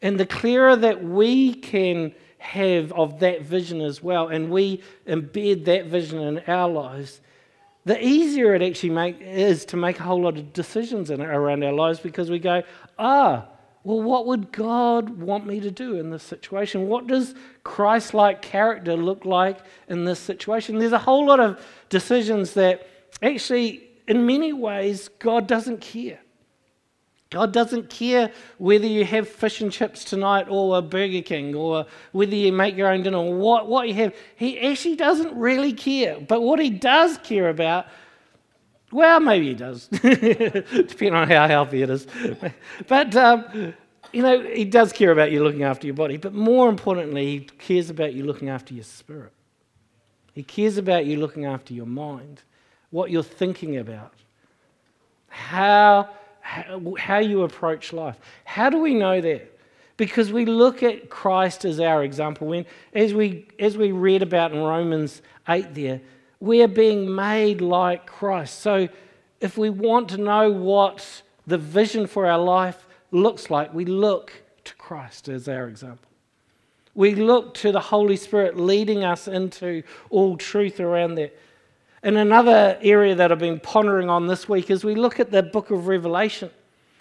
And 0.00 0.18
the 0.18 0.26
clearer 0.26 0.74
that 0.74 1.04
we 1.04 1.54
can 1.54 2.14
have 2.38 2.92
of 2.92 3.20
that 3.20 3.42
vision 3.42 3.80
as 3.80 4.02
well, 4.02 4.28
and 4.28 4.50
we 4.50 4.82
embed 5.06 5.66
that 5.66 5.86
vision 5.86 6.20
in 6.20 6.38
our 6.46 6.68
lives, 6.68 7.20
the 7.84 8.02
easier 8.04 8.54
it 8.54 8.62
actually 8.62 8.90
make, 8.90 9.20
is 9.20 9.64
to 9.66 9.76
make 9.76 10.00
a 10.00 10.02
whole 10.02 10.22
lot 10.22 10.38
of 10.38 10.52
decisions 10.52 11.10
in, 11.10 11.20
around 11.20 11.62
our 11.62 11.72
lives 11.72 12.00
because 12.00 12.30
we 12.30 12.38
go, 12.38 12.62
ah, 12.98 13.46
well, 13.84 14.02
what 14.02 14.26
would 14.26 14.52
God 14.52 15.20
want 15.20 15.46
me 15.46 15.60
to 15.60 15.70
do 15.70 15.96
in 15.96 16.10
this 16.10 16.22
situation? 16.22 16.88
What 16.88 17.06
does 17.06 17.34
Christ 17.64 18.12
like 18.12 18.42
character 18.42 18.96
look 18.96 19.24
like 19.24 19.58
in 19.88 20.04
this 20.04 20.18
situation? 20.18 20.78
There's 20.78 20.92
a 20.92 20.98
whole 20.98 21.26
lot 21.26 21.40
of 21.40 21.64
decisions 21.88 22.54
that 22.54 22.86
actually, 23.22 23.88
in 24.06 24.26
many 24.26 24.52
ways, 24.52 25.08
God 25.18 25.46
doesn't 25.46 25.80
care. 25.80 26.20
God 27.30 27.52
doesn't 27.52 27.90
care 27.90 28.32
whether 28.56 28.86
you 28.86 29.04
have 29.04 29.28
fish 29.28 29.60
and 29.60 29.70
chips 29.70 30.02
tonight 30.02 30.46
or 30.48 30.78
a 30.78 30.82
Burger 30.82 31.20
King 31.20 31.54
or 31.54 31.86
whether 32.12 32.34
you 32.34 32.52
make 32.52 32.74
your 32.74 32.90
own 32.90 33.02
dinner 33.02 33.18
or 33.18 33.34
what, 33.34 33.68
what 33.68 33.86
you 33.86 33.94
have. 33.94 34.14
He 34.36 34.58
actually 34.60 34.96
doesn't 34.96 35.36
really 35.36 35.74
care. 35.74 36.18
But 36.20 36.40
what 36.40 36.58
he 36.58 36.70
does 36.70 37.18
care 37.18 37.50
about, 37.50 37.86
well, 38.90 39.20
maybe 39.20 39.48
he 39.48 39.54
does, 39.54 39.88
depending 39.88 41.14
on 41.14 41.28
how 41.28 41.46
healthy 41.46 41.82
it 41.82 41.90
is. 41.90 42.06
but, 42.86 43.14
um, 43.16 43.74
you 44.12 44.22
know, 44.22 44.40
he 44.40 44.64
does 44.64 44.92
care 44.92 45.12
about 45.12 45.30
you 45.30 45.42
looking 45.42 45.62
after 45.62 45.86
your 45.86 45.94
body. 45.94 46.16
But 46.16 46.32
more 46.32 46.68
importantly, 46.68 47.26
he 47.26 47.40
cares 47.40 47.90
about 47.90 48.14
you 48.14 48.24
looking 48.24 48.48
after 48.48 48.72
your 48.72 48.84
spirit. 48.84 49.32
He 50.32 50.42
cares 50.42 50.78
about 50.78 51.04
you 51.04 51.18
looking 51.18 51.44
after 51.44 51.74
your 51.74 51.86
mind 51.86 52.42
what 52.90 53.10
you're 53.10 53.22
thinking 53.22 53.76
about, 53.76 54.14
how, 55.28 56.08
how, 56.40 56.94
how 56.98 57.18
you 57.18 57.42
approach 57.42 57.92
life. 57.92 58.16
How 58.44 58.70
do 58.70 58.78
we 58.78 58.94
know 58.94 59.20
that? 59.20 59.58
Because 59.96 60.32
we 60.32 60.46
look 60.46 60.82
at 60.82 61.10
Christ 61.10 61.64
as 61.64 61.80
our 61.80 62.04
example. 62.04 62.46
When, 62.46 62.64
as, 62.94 63.12
we, 63.12 63.46
as 63.58 63.76
we 63.76 63.92
read 63.92 64.22
about 64.22 64.52
in 64.52 64.60
Romans 64.60 65.22
8 65.48 65.74
there, 65.74 66.00
we 66.40 66.62
are 66.62 66.68
being 66.68 67.14
made 67.14 67.60
like 67.60 68.06
Christ. 68.06 68.60
So 68.60 68.88
if 69.40 69.58
we 69.58 69.70
want 69.70 70.08
to 70.10 70.18
know 70.18 70.50
what 70.50 71.22
the 71.46 71.58
vision 71.58 72.06
for 72.06 72.26
our 72.26 72.38
life 72.38 72.86
looks 73.10 73.50
like, 73.50 73.72
we 73.74 73.84
look 73.84 74.32
to 74.64 74.74
Christ 74.76 75.28
as 75.28 75.48
our 75.48 75.68
example. 75.68 76.08
We 76.94 77.14
look 77.14 77.54
to 77.54 77.72
the 77.72 77.80
Holy 77.80 78.16
Spirit 78.16 78.58
leading 78.58 79.04
us 79.04 79.28
into 79.28 79.82
all 80.10 80.36
truth 80.36 80.80
around 80.80 81.14
that. 81.16 81.36
And 82.02 82.16
another 82.16 82.78
area 82.80 83.14
that 83.14 83.32
I've 83.32 83.38
been 83.38 83.60
pondering 83.60 84.08
on 84.08 84.26
this 84.26 84.48
week 84.48 84.70
is 84.70 84.84
we 84.84 84.94
look 84.94 85.20
at 85.20 85.30
the 85.30 85.42
book 85.42 85.70
of 85.70 85.86
Revelation. 85.86 86.50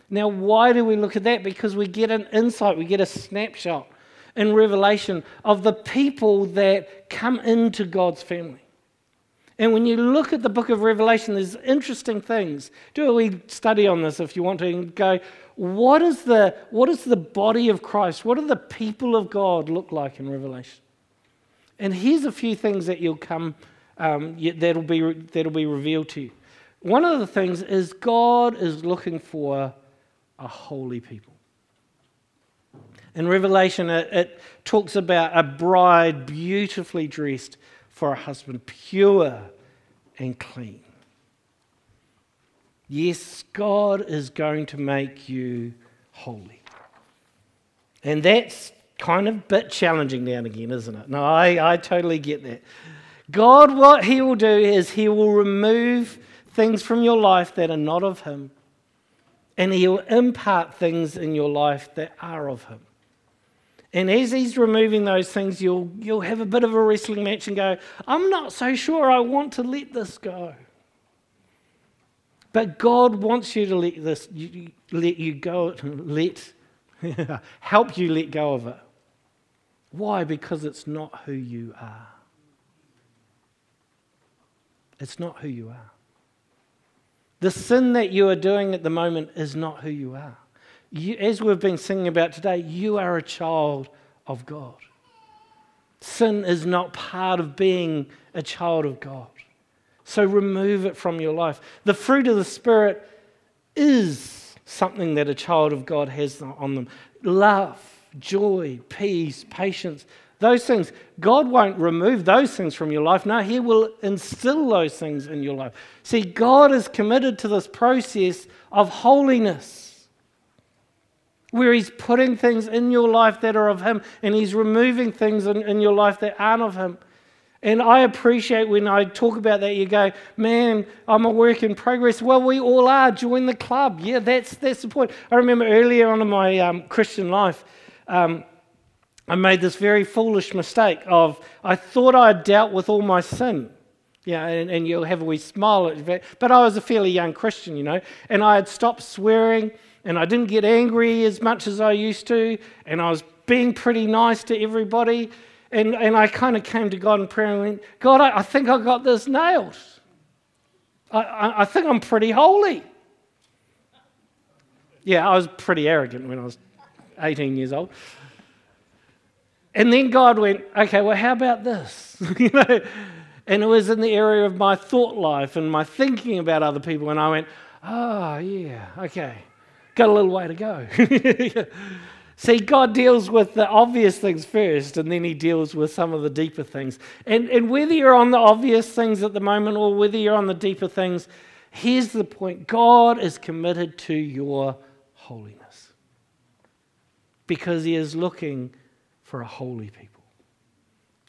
Now, 0.10 0.28
why 0.28 0.72
do 0.74 0.86
we 0.86 0.96
look 0.96 1.16
at 1.16 1.24
that? 1.24 1.44
Because 1.44 1.76
we 1.76 1.88
get 1.88 2.10
an 2.12 2.28
insight, 2.32 2.78
we 2.78 2.86
get 2.86 3.02
a 3.02 3.06
snapshot 3.06 3.88
in 4.36 4.54
Revelation 4.54 5.24
of 5.44 5.64
the 5.64 5.74
people 5.74 6.46
that 6.46 7.10
come 7.10 7.40
into 7.40 7.84
God's 7.84 8.24
family. 8.24 8.62
And 9.60 9.74
when 9.74 9.86
you 9.86 9.98
look 9.98 10.34
at 10.34 10.44
the 10.44 10.50
book 10.50 10.70
of 10.70 10.82
Revelation, 10.82 11.34
there's 11.34 11.56
interesting 11.56 12.22
things. 12.22 12.70
Do 12.94 13.10
a 13.10 13.14
wee 13.14 13.42
study 13.48 13.88
on 13.88 14.04
this 14.04 14.20
if 14.20 14.36
you 14.36 14.44
want 14.44 14.60
to 14.60 14.68
and 14.68 14.94
go, 14.94 15.20
what 15.56 16.04
is, 16.04 16.24
the, 16.24 16.56
what 16.70 16.90
is 16.90 17.04
the 17.04 17.18
body 17.18 17.70
of 17.70 17.82
Christ? 17.82 18.24
What 18.24 18.38
do 18.38 18.46
the 18.46 18.56
people 18.56 19.16
of 19.16 19.32
God 19.32 19.70
look 19.70 19.92
like 19.92 20.20
in 20.20 20.30
Revelation? 20.30 20.82
And 21.80 21.94
here's 21.94 22.26
a 22.26 22.32
few 22.32 22.56
things 22.56 22.86
that 22.86 23.00
you'll 23.00 23.18
come, 23.18 23.56
um, 23.98 24.38
that'll, 24.58 24.84
be, 24.84 25.14
that'll 25.14 25.52
be 25.52 25.66
revealed 25.66 26.10
to 26.10 26.22
you. 26.22 26.32
One 26.82 27.04
of 27.04 27.20
the 27.20 27.28
things 27.28 27.64
is 27.64 27.94
God 27.94 28.56
is 28.58 28.86
looking 28.86 29.20
for 29.20 29.74
a 30.38 30.48
holy 30.48 31.00
people. 31.00 31.34
In 33.16 33.28
Revelation, 33.28 33.90
it, 33.90 34.14
it 34.14 34.42
talks 34.64 34.96
about 34.96 35.36
a 35.36 35.42
bride 35.42 36.28
beautifully 36.28 37.08
dressed 37.08 37.58
for 37.98 38.12
a 38.12 38.16
husband, 38.16 38.64
pure 38.68 39.42
and 40.20 40.38
clean. 40.38 40.84
Yes, 42.88 43.44
God 43.54 44.08
is 44.08 44.30
going 44.30 44.68
to 44.68 44.78
make 44.78 45.28
you 45.28 45.74
holy. 46.12 46.62
And 48.04 48.22
that's 48.22 48.72
kind 49.00 49.28
of 49.28 49.34
a 49.34 49.40
bit 49.40 49.72
challenging 49.72 50.26
now 50.26 50.34
and 50.34 50.46
again, 50.46 50.70
isn't 50.70 50.96
it? 50.96 51.10
No, 51.10 51.26
I, 51.26 51.74
I 51.74 51.78
totally 51.78 52.20
get 52.20 52.44
that. 52.44 52.62
God, 53.32 53.76
what 53.76 54.04
He 54.06 54.22
will 54.22 54.36
do 54.36 54.46
is 54.46 54.92
He 54.92 55.10
will 55.10 55.34
remove 55.34 56.20
things 56.50 56.84
from 56.84 57.02
your 57.02 57.18
life 57.18 57.56
that 57.56 57.72
are 57.72 57.78
not 57.78 58.04
of 58.04 58.22
Him, 58.22 58.52
and 59.58 59.74
He 59.74 59.88
will 59.88 60.04
impart 60.08 60.76
things 60.76 61.18
in 61.18 61.34
your 61.34 61.50
life 61.50 61.96
that 61.96 62.14
are 62.22 62.48
of 62.48 62.66
Him. 62.66 62.82
And 63.94 64.12
as 64.12 64.32
He's 64.32 64.58
removing 64.58 65.06
those 65.06 65.32
things, 65.32 65.62
you'll, 65.62 65.90
you'll 66.00 66.22
have 66.22 66.42
a 66.42 66.46
bit 66.46 66.64
of 66.64 66.74
a 66.74 66.82
wrestling 66.82 67.24
match 67.24 67.48
and 67.48 67.56
go, 67.56 67.78
I'm 68.08 68.30
not 68.30 68.52
so 68.54 68.76
sure 68.76 69.12
I 69.12 69.20
want 69.20 69.54
to 69.54 69.64
let 69.64 69.94
this 69.94 70.18
go. 70.18 70.56
But 72.54 72.80
God 72.80 73.16
wants 73.16 73.56
you 73.56 73.66
to 73.68 73.76
let 73.76 74.04
this, 74.04 74.28
you, 74.34 74.72
let 74.92 75.18
you 75.18 75.36
go, 75.36 75.76
let, 75.84 76.54
help 77.60 77.98
you 77.98 78.12
let 78.12 78.32
go 78.32 78.54
of 78.54 78.68
it. 78.68 78.78
Why? 79.92 80.24
Because 80.24 80.66
it's 80.66 80.88
not 80.88 81.22
who 81.26 81.34
you 81.34 81.74
are. 81.80 82.08
It's 85.00 85.20
not 85.20 85.40
who 85.40 85.48
you 85.48 85.70
are. 85.70 85.92
The 87.40 87.52
sin 87.52 87.94
that 87.94 88.12
you 88.12 88.28
are 88.30 88.36
doing 88.36 88.74
at 88.74 88.84
the 88.84 88.90
moment 88.90 89.30
is 89.36 89.56
not 89.56 89.82
who 89.82 89.90
you 89.90 90.16
are. 90.16 90.38
You, 90.92 91.16
as 91.16 91.42
we've 91.42 91.60
been 91.60 91.78
singing 91.78 92.08
about 92.08 92.32
today, 92.32 92.58
you 92.58 92.98
are 92.98 93.18
a 93.18 93.22
child 93.22 93.90
of 94.26 94.46
God. 94.46 94.76
Sin 96.02 96.46
is 96.46 96.66
not 96.66 96.94
part 96.94 97.40
of 97.40 97.56
being 97.56 98.06
a 98.34 98.42
child 98.42 98.86
of 98.86 99.00
God. 99.00 99.28
So 100.04 100.24
remove 100.24 100.86
it 100.86 100.96
from 100.96 101.20
your 101.20 101.34
life. 101.34 101.60
The 101.84 101.94
fruit 101.94 102.28
of 102.28 102.38
the 102.38 102.46
Spirit 102.46 103.08
is 103.76 104.56
something 104.66 105.16
that 105.16 105.28
a 105.28 105.36
child 105.36 105.74
of 105.74 105.86
God 105.86 106.10
has 106.10 106.42
on 106.42 106.76
them 106.76 106.88
love, 107.24 107.82
joy, 108.20 108.80
peace, 108.88 109.46
patience. 109.50 110.06
Those 110.40 110.66
things, 110.66 110.92
God 111.20 111.50
won't 111.50 111.78
remove 111.78 112.24
those 112.24 112.56
things 112.56 112.76
from 112.76 112.92
your 112.92 113.02
life. 113.02 113.26
No, 113.26 113.40
He 113.40 113.60
will 113.60 113.90
instill 114.04 114.70
those 114.70 114.98
things 114.98 115.28
in 115.28 115.42
your 115.42 115.56
life. 115.56 115.74
See, 116.04 116.22
God 116.22 116.72
is 116.72 116.88
committed 116.88 117.40
to 117.40 117.48
this 117.48 117.68
process 117.68 118.46
of 118.72 118.90
holiness 118.90 119.97
where 121.52 121.74
He's 121.74 121.90
putting 121.90 122.36
things 122.36 122.68
in 122.68 122.92
your 122.92 123.10
life 123.10 123.42
that 123.42 123.56
are 123.56 123.70
of 123.70 123.82
Him 123.82 124.02
and 124.22 124.36
He's 124.36 124.54
removing 124.54 125.12
things 125.12 125.46
in, 125.46 125.64
in 125.64 125.82
your 125.82 125.94
life 125.94 126.20
that 126.20 126.36
aren't 126.40 126.64
of 126.64 126.76
Him. 126.76 126.98
And 127.64 127.82
I 127.82 128.02
appreciate 128.02 128.70
when 128.70 128.88
I 128.88 129.06
talk 129.06 129.36
about 129.36 129.62
that, 129.62 129.76
you 129.76 129.88
go, 129.88 130.12
man, 130.38 130.86
I'm 131.08 131.26
a 131.26 131.30
work 131.32 131.64
in 131.64 131.74
progress. 131.74 132.22
Well, 132.22 132.42
we 132.44 132.60
all 132.60 132.88
are. 132.88 133.12
Join 133.12 133.48
the 133.48 133.56
club. 133.56 134.00
Yeah, 134.02 134.20
that's, 134.20 134.56
that's 134.56 134.84
the 134.84 134.88
point. 134.88 135.12
I 135.32 135.36
remember 135.36 135.66
earlier 135.66 136.10
on 136.10 136.22
in 136.22 136.30
my 136.30 136.60
um, 136.60 136.84
Christian 136.88 137.30
life, 137.30 137.66
um, 138.08 138.44
I 139.28 139.36
made 139.36 139.60
this 139.60 139.76
very 139.76 140.04
foolish 140.04 140.54
mistake 140.54 141.00
of 141.08 141.44
I 141.64 141.76
thought 141.76 142.16
I 142.16 142.28
had 142.28 142.44
dealt 142.44 142.72
with 142.72 142.90
all 142.90 143.02
my 143.02 143.22
sin. 143.22 143.72
Yeah, 144.24 144.46
and, 144.48 144.70
and 144.70 144.88
you'll 144.88 145.04
have 145.06 145.22
a 145.22 145.26
wee 145.26 145.38
smile. 145.38 145.88
At 145.88 146.06
that. 146.06 146.24
But 146.40 146.52
I 146.52 146.60
was 146.60 146.78
a 146.78 146.82
fairly 146.82 147.12
young 147.12 147.34
Christian, 147.34 147.76
you 147.76 147.84
know, 147.84 148.02
and 148.30 148.44
I 148.44 148.56
had 148.56 148.68
stopped 148.68 149.02
swearing 149.02 149.72
and 150.08 150.18
I 150.18 150.24
didn't 150.24 150.48
get 150.48 150.64
angry 150.64 151.26
as 151.26 151.42
much 151.42 151.68
as 151.68 151.82
I 151.82 151.92
used 151.92 152.28
to, 152.28 152.58
and 152.86 153.02
I 153.02 153.12
was 153.12 153.26
being 153.46 153.74
pretty 153.74 154.08
nice 154.08 154.42
to 154.46 154.58
everybody. 154.58 155.30
And, 155.70 155.96
and 155.96 156.16
I 156.16 156.28
kind 156.28 156.56
of 156.56 156.64
came 156.64 156.90
to 156.90 156.98
God 156.98 157.20
in 157.20 157.28
prayer 157.28 157.52
and 157.52 157.60
went, 157.60 157.84
God, 158.00 158.22
I, 158.22 158.38
I 158.38 158.42
think 158.42 158.70
I 158.70 158.78
got 158.78 159.04
this 159.04 159.28
nailed. 159.28 159.78
I, 161.12 161.24
I, 161.24 161.62
I 161.62 161.66
think 161.66 161.88
I'm 161.88 162.00
pretty 162.00 162.32
holy. 162.32 162.84
Yeah, 165.04 165.28
I 165.28 165.36
was 165.36 165.50
pretty 165.58 165.90
arrogant 165.90 166.30
when 166.30 166.40
I 166.40 166.44
was 166.46 166.58
18 167.20 167.58
years 167.58 167.74
old. 167.74 167.90
And 169.76 169.92
then 169.92 170.10
God 170.10 170.40
went, 170.40 170.64
okay, 170.76 171.02
well, 171.02 171.18
how 171.18 171.34
about 171.34 171.66
this? 171.66 172.16
you 172.40 172.50
know, 172.54 172.80
and 173.46 173.62
it 173.62 173.68
was 173.68 173.90
in 173.90 174.00
the 174.00 174.14
area 174.14 174.46
of 174.46 174.56
my 174.56 174.78
thought 174.78 175.18
life 175.18 175.58
and 175.58 175.70
my 175.70 175.84
thinking 175.84 176.40
about 176.40 176.64
other 176.64 176.80
people. 176.80 177.10
And 177.10 177.20
I 177.20 177.30
went, 177.30 177.48
oh, 177.84 178.38
yeah, 178.38 178.86
okay, 179.00 179.40
got 179.98 180.10
a 180.10 180.14
little 180.14 180.32
way 180.32 180.48
to 180.48 180.54
go. 180.54 180.88
See, 182.40 182.60
God 182.60 182.94
deals 182.94 183.32
with 183.32 183.56
the 183.56 183.68
obvious 183.68 184.20
things 184.20 184.46
first, 184.46 184.98
and 184.98 185.12
then 185.12 185.24
He 185.24 185.34
deals 185.34 185.74
with 185.74 185.92
some 185.92 186.14
of 186.14 186.22
the 186.22 186.30
deeper 186.30 186.64
things. 186.64 187.00
And, 187.26 187.50
and 187.50 187.70
whether 187.70 187.94
you're 187.94 188.14
on 188.14 188.30
the 188.30 188.38
obvious 188.38 188.88
things 188.88 189.24
at 189.24 189.34
the 189.34 189.40
moment 189.40 189.76
or 189.76 189.96
whether 189.96 190.18
you're 190.18 190.36
on 190.36 190.46
the 190.46 190.54
deeper 190.54 190.88
things, 190.88 191.28
here's 191.72 192.10
the 192.10 192.24
point 192.24 192.68
God 192.68 193.20
is 193.20 193.40
committed 193.40 193.98
to 194.00 194.14
your 194.14 194.78
holiness 195.14 195.94
because 197.48 197.84
He 197.84 197.96
is 197.96 198.16
looking 198.16 198.74
for 199.24 199.42
a 199.42 199.48
holy 199.48 199.90
people. 199.90 200.17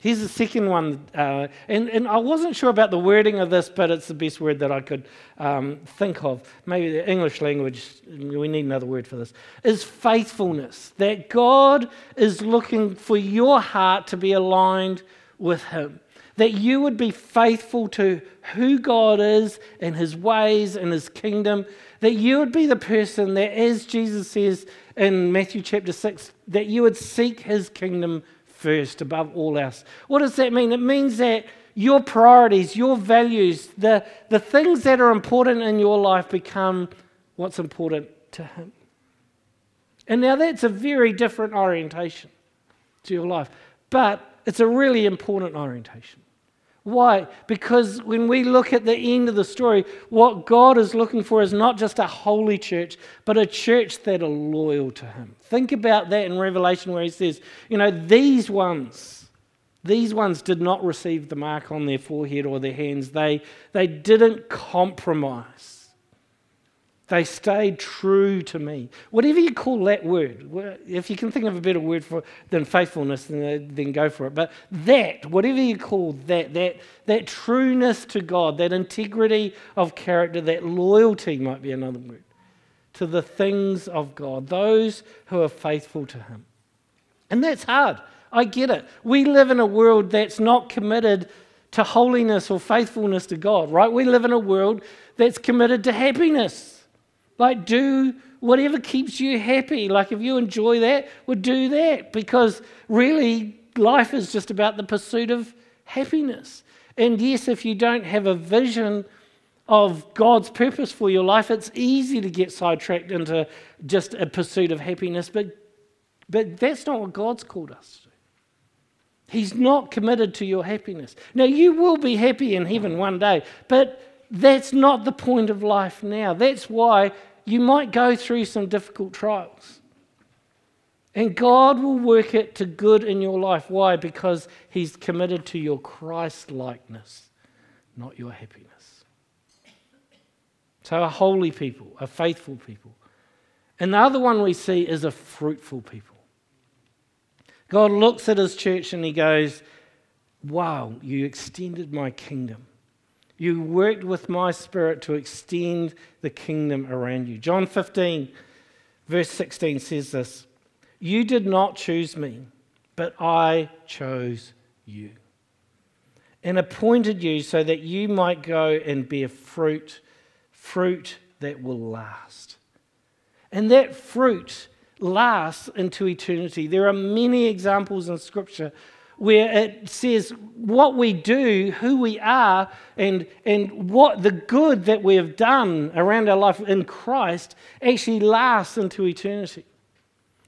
Here's 0.00 0.20
the 0.20 0.28
second 0.28 0.68
one, 0.68 1.00
uh, 1.12 1.48
and, 1.66 1.90
and 1.90 2.06
I 2.06 2.18
wasn't 2.18 2.54
sure 2.54 2.70
about 2.70 2.92
the 2.92 2.98
wording 3.00 3.40
of 3.40 3.50
this, 3.50 3.68
but 3.68 3.90
it's 3.90 4.06
the 4.06 4.14
best 4.14 4.40
word 4.40 4.60
that 4.60 4.70
I 4.70 4.80
could 4.80 5.08
um, 5.38 5.80
think 5.84 6.22
of. 6.22 6.40
Maybe 6.66 6.92
the 6.92 7.10
English 7.10 7.40
language, 7.40 7.84
we 8.08 8.46
need 8.46 8.64
another 8.64 8.86
word 8.86 9.08
for 9.08 9.16
this, 9.16 9.32
is 9.64 9.82
faithfulness. 9.82 10.92
That 10.98 11.28
God 11.28 11.90
is 12.16 12.42
looking 12.42 12.94
for 12.94 13.16
your 13.16 13.60
heart 13.60 14.06
to 14.08 14.16
be 14.16 14.32
aligned 14.32 15.02
with 15.36 15.64
Him. 15.64 15.98
That 16.36 16.52
you 16.52 16.80
would 16.80 16.96
be 16.96 17.10
faithful 17.10 17.88
to 17.88 18.22
who 18.54 18.78
God 18.78 19.18
is 19.18 19.58
and 19.80 19.96
His 19.96 20.14
ways 20.14 20.76
and 20.76 20.92
His 20.92 21.08
kingdom. 21.08 21.66
That 21.98 22.12
you 22.12 22.38
would 22.38 22.52
be 22.52 22.66
the 22.66 22.76
person 22.76 23.34
that, 23.34 23.50
as 23.50 23.84
Jesus 23.84 24.30
says 24.30 24.64
in 24.96 25.32
Matthew 25.32 25.60
chapter 25.60 25.92
6, 25.92 26.30
that 26.46 26.66
you 26.66 26.82
would 26.82 26.96
seek 26.96 27.40
His 27.40 27.68
kingdom 27.68 28.22
first 28.58 29.00
above 29.00 29.36
all 29.36 29.56
else. 29.56 29.84
What 30.08 30.18
does 30.18 30.34
that 30.36 30.52
mean? 30.52 30.72
It 30.72 30.80
means 30.80 31.18
that 31.18 31.46
your 31.74 32.02
priorities, 32.02 32.74
your 32.74 32.96
values, 32.96 33.68
the, 33.78 34.04
the 34.30 34.40
things 34.40 34.82
that 34.82 35.00
are 35.00 35.12
important 35.12 35.62
in 35.62 35.78
your 35.78 35.96
life 35.96 36.28
become 36.28 36.88
what's 37.36 37.60
important 37.60 38.08
to 38.32 38.42
Him. 38.42 38.72
And 40.08 40.20
now 40.20 40.34
that's 40.34 40.64
a 40.64 40.68
very 40.68 41.12
different 41.12 41.54
orientation 41.54 42.30
to 43.04 43.14
your 43.14 43.26
life, 43.28 43.48
but 43.90 44.28
it's 44.44 44.58
a 44.58 44.66
really 44.66 45.06
important 45.06 45.54
orientation. 45.54 46.20
Why? 46.90 47.26
Because 47.46 48.02
when 48.02 48.28
we 48.28 48.44
look 48.44 48.72
at 48.72 48.84
the 48.84 48.96
end 48.96 49.28
of 49.28 49.34
the 49.34 49.44
story, 49.44 49.84
what 50.08 50.46
God 50.46 50.78
is 50.78 50.94
looking 50.94 51.22
for 51.22 51.42
is 51.42 51.52
not 51.52 51.76
just 51.76 51.98
a 51.98 52.06
holy 52.06 52.56
church, 52.56 52.96
but 53.24 53.36
a 53.36 53.44
church 53.44 54.02
that 54.04 54.22
are 54.22 54.26
loyal 54.26 54.90
to 54.92 55.06
Him. 55.06 55.36
Think 55.42 55.72
about 55.72 56.08
that 56.10 56.24
in 56.24 56.38
Revelation 56.38 56.92
where 56.92 57.02
He 57.02 57.10
says, 57.10 57.40
you 57.68 57.76
know, 57.76 57.90
these 57.90 58.48
ones, 58.48 59.28
These 59.84 60.12
ones 60.12 60.42
did 60.42 60.60
not 60.60 60.84
receive 60.84 61.28
the 61.28 61.36
mark 61.36 61.70
on 61.70 61.86
their 61.86 61.98
forehead 61.98 62.46
or 62.46 62.58
their 62.58 62.72
hands. 62.72 63.10
They, 63.10 63.42
they 63.72 63.86
didn't 63.86 64.48
compromise. 64.48 65.77
They 67.08 67.24
stayed 67.24 67.78
true 67.78 68.42
to 68.42 68.58
me. 68.58 68.90
Whatever 69.10 69.40
you 69.40 69.54
call 69.54 69.82
that 69.84 70.04
word, 70.04 70.78
if 70.86 71.08
you 71.08 71.16
can 71.16 71.32
think 71.32 71.46
of 71.46 71.56
a 71.56 71.60
better 71.60 71.80
word 71.80 72.04
for 72.04 72.22
than 72.50 72.66
faithfulness, 72.66 73.24
then, 73.24 73.42
uh, 73.42 73.66
then 73.74 73.92
go 73.92 74.10
for 74.10 74.26
it. 74.26 74.34
But 74.34 74.52
that, 74.70 75.24
whatever 75.24 75.60
you 75.60 75.78
call 75.78 76.12
that, 76.26 76.52
that, 76.52 76.76
that 77.06 77.26
trueness 77.26 78.04
to 78.06 78.20
God, 78.20 78.58
that 78.58 78.74
integrity 78.74 79.54
of 79.74 79.94
character, 79.94 80.42
that 80.42 80.66
loyalty 80.66 81.38
might 81.38 81.62
be 81.62 81.72
another 81.72 81.98
word, 81.98 82.24
to 82.94 83.06
the 83.06 83.22
things 83.22 83.88
of 83.88 84.14
God, 84.14 84.48
those 84.48 85.02
who 85.26 85.40
are 85.40 85.48
faithful 85.48 86.04
to 86.06 86.18
Him. 86.18 86.44
And 87.30 87.42
that's 87.42 87.64
hard. 87.64 88.02
I 88.30 88.44
get 88.44 88.68
it. 88.68 88.84
We 89.02 89.24
live 89.24 89.50
in 89.50 89.60
a 89.60 89.66
world 89.66 90.10
that's 90.10 90.38
not 90.38 90.68
committed 90.68 91.30
to 91.70 91.84
holiness 91.84 92.50
or 92.50 92.60
faithfulness 92.60 93.24
to 93.26 93.38
God, 93.38 93.70
right? 93.70 93.90
We 93.90 94.04
live 94.04 94.26
in 94.26 94.32
a 94.32 94.38
world 94.38 94.82
that's 95.16 95.38
committed 95.38 95.84
to 95.84 95.92
happiness 95.92 96.77
like, 97.38 97.64
do 97.64 98.14
whatever 98.40 98.78
keeps 98.78 99.20
you 99.20 99.38
happy. 99.38 99.88
Like, 99.88 100.12
if 100.12 100.20
you 100.20 100.36
enjoy 100.36 100.80
that, 100.80 101.08
well, 101.26 101.36
do 101.36 101.70
that. 101.70 102.12
Because 102.12 102.62
really, 102.88 103.58
life 103.76 104.12
is 104.12 104.32
just 104.32 104.50
about 104.50 104.76
the 104.76 104.82
pursuit 104.82 105.30
of 105.30 105.54
happiness. 105.84 106.62
And 106.96 107.20
yes, 107.20 107.48
if 107.48 107.64
you 107.64 107.74
don't 107.74 108.04
have 108.04 108.26
a 108.26 108.34
vision 108.34 109.04
of 109.68 110.12
God's 110.14 110.50
purpose 110.50 110.90
for 110.90 111.10
your 111.10 111.24
life, 111.24 111.50
it's 111.50 111.70
easy 111.74 112.20
to 112.20 112.30
get 112.30 112.52
sidetracked 112.52 113.12
into 113.12 113.46
just 113.86 114.14
a 114.14 114.26
pursuit 114.26 114.72
of 114.72 114.80
happiness. 114.80 115.28
But, 115.28 115.56
but 116.28 116.56
that's 116.58 116.86
not 116.86 117.00
what 117.00 117.12
God's 117.12 117.44
called 117.44 117.70
us 117.70 118.00
to. 118.02 118.08
He's 119.30 119.54
not 119.54 119.90
committed 119.90 120.34
to 120.36 120.46
your 120.46 120.64
happiness. 120.64 121.14
Now, 121.34 121.44
you 121.44 121.74
will 121.74 121.98
be 121.98 122.16
happy 122.16 122.56
in 122.56 122.64
heaven 122.64 122.96
one 122.96 123.18
day, 123.18 123.42
but 123.68 124.07
that's 124.30 124.72
not 124.72 125.04
the 125.04 125.12
point 125.12 125.50
of 125.50 125.62
life 125.62 126.02
now. 126.02 126.34
That's 126.34 126.68
why 126.68 127.12
you 127.44 127.60
might 127.60 127.92
go 127.92 128.14
through 128.14 128.44
some 128.44 128.68
difficult 128.68 129.12
trials. 129.12 129.80
And 131.14 131.34
God 131.34 131.82
will 131.82 131.98
work 131.98 132.34
it 132.34 132.54
to 132.56 132.66
good 132.66 133.02
in 133.02 133.20
your 133.20 133.40
life. 133.40 133.70
Why? 133.70 133.96
Because 133.96 134.46
He's 134.68 134.94
committed 134.94 135.46
to 135.46 135.58
your 135.58 135.80
Christ 135.80 136.50
likeness, 136.50 137.30
not 137.96 138.18
your 138.18 138.30
happiness. 138.30 139.04
So, 140.82 141.02
a 141.02 141.08
holy 141.08 141.50
people, 141.50 141.96
a 141.98 142.06
faithful 142.06 142.56
people. 142.56 142.94
And 143.80 143.94
the 143.94 143.98
other 143.98 144.20
one 144.20 144.42
we 144.42 144.52
see 144.52 144.82
is 144.82 145.04
a 145.04 145.10
fruitful 145.10 145.82
people. 145.82 146.16
God 147.68 147.90
looks 147.90 148.28
at 148.28 148.38
His 148.38 148.54
church 148.54 148.92
and 148.92 149.04
He 149.04 149.12
goes, 149.12 149.62
Wow, 150.44 150.94
you 151.02 151.24
extended 151.24 151.92
my 151.92 152.10
kingdom. 152.10 152.67
You 153.38 153.62
worked 153.62 154.04
with 154.04 154.28
my 154.28 154.50
spirit 154.50 155.00
to 155.02 155.14
extend 155.14 155.94
the 156.20 156.30
kingdom 156.30 156.92
around 156.92 157.28
you. 157.28 157.38
John 157.38 157.66
15, 157.66 158.28
verse 159.06 159.30
16 159.30 159.78
says 159.78 160.10
this 160.10 160.46
You 160.98 161.24
did 161.24 161.46
not 161.46 161.76
choose 161.76 162.16
me, 162.16 162.42
but 162.96 163.14
I 163.20 163.70
chose 163.86 164.52
you 164.84 165.12
and 166.42 166.58
appointed 166.58 167.22
you 167.22 167.40
so 167.40 167.62
that 167.62 167.80
you 167.80 168.08
might 168.08 168.42
go 168.42 168.70
and 168.70 169.08
bear 169.08 169.28
fruit, 169.28 170.00
fruit 170.50 171.18
that 171.40 171.62
will 171.62 171.78
last. 171.78 172.56
And 173.50 173.70
that 173.70 173.94
fruit 173.94 174.68
lasts 175.00 175.68
into 175.76 176.06
eternity. 176.06 176.66
There 176.66 176.88
are 176.88 176.92
many 176.92 177.46
examples 177.46 178.08
in 178.08 178.18
Scripture 178.18 178.72
where 179.18 179.50
it 179.52 179.88
says 179.88 180.32
what 180.54 180.96
we 180.96 181.12
do, 181.12 181.72
who 181.80 182.00
we 182.00 182.18
are, 182.20 182.68
and, 182.96 183.26
and 183.44 183.90
what 183.90 184.22
the 184.22 184.30
good 184.32 184.84
that 184.86 185.02
we 185.02 185.16
have 185.16 185.36
done 185.36 185.92
around 185.94 186.28
our 186.28 186.36
life 186.36 186.60
in 186.60 186.84
Christ 186.84 187.54
actually 187.82 188.20
lasts 188.20 188.78
into 188.78 189.06
eternity. 189.06 189.64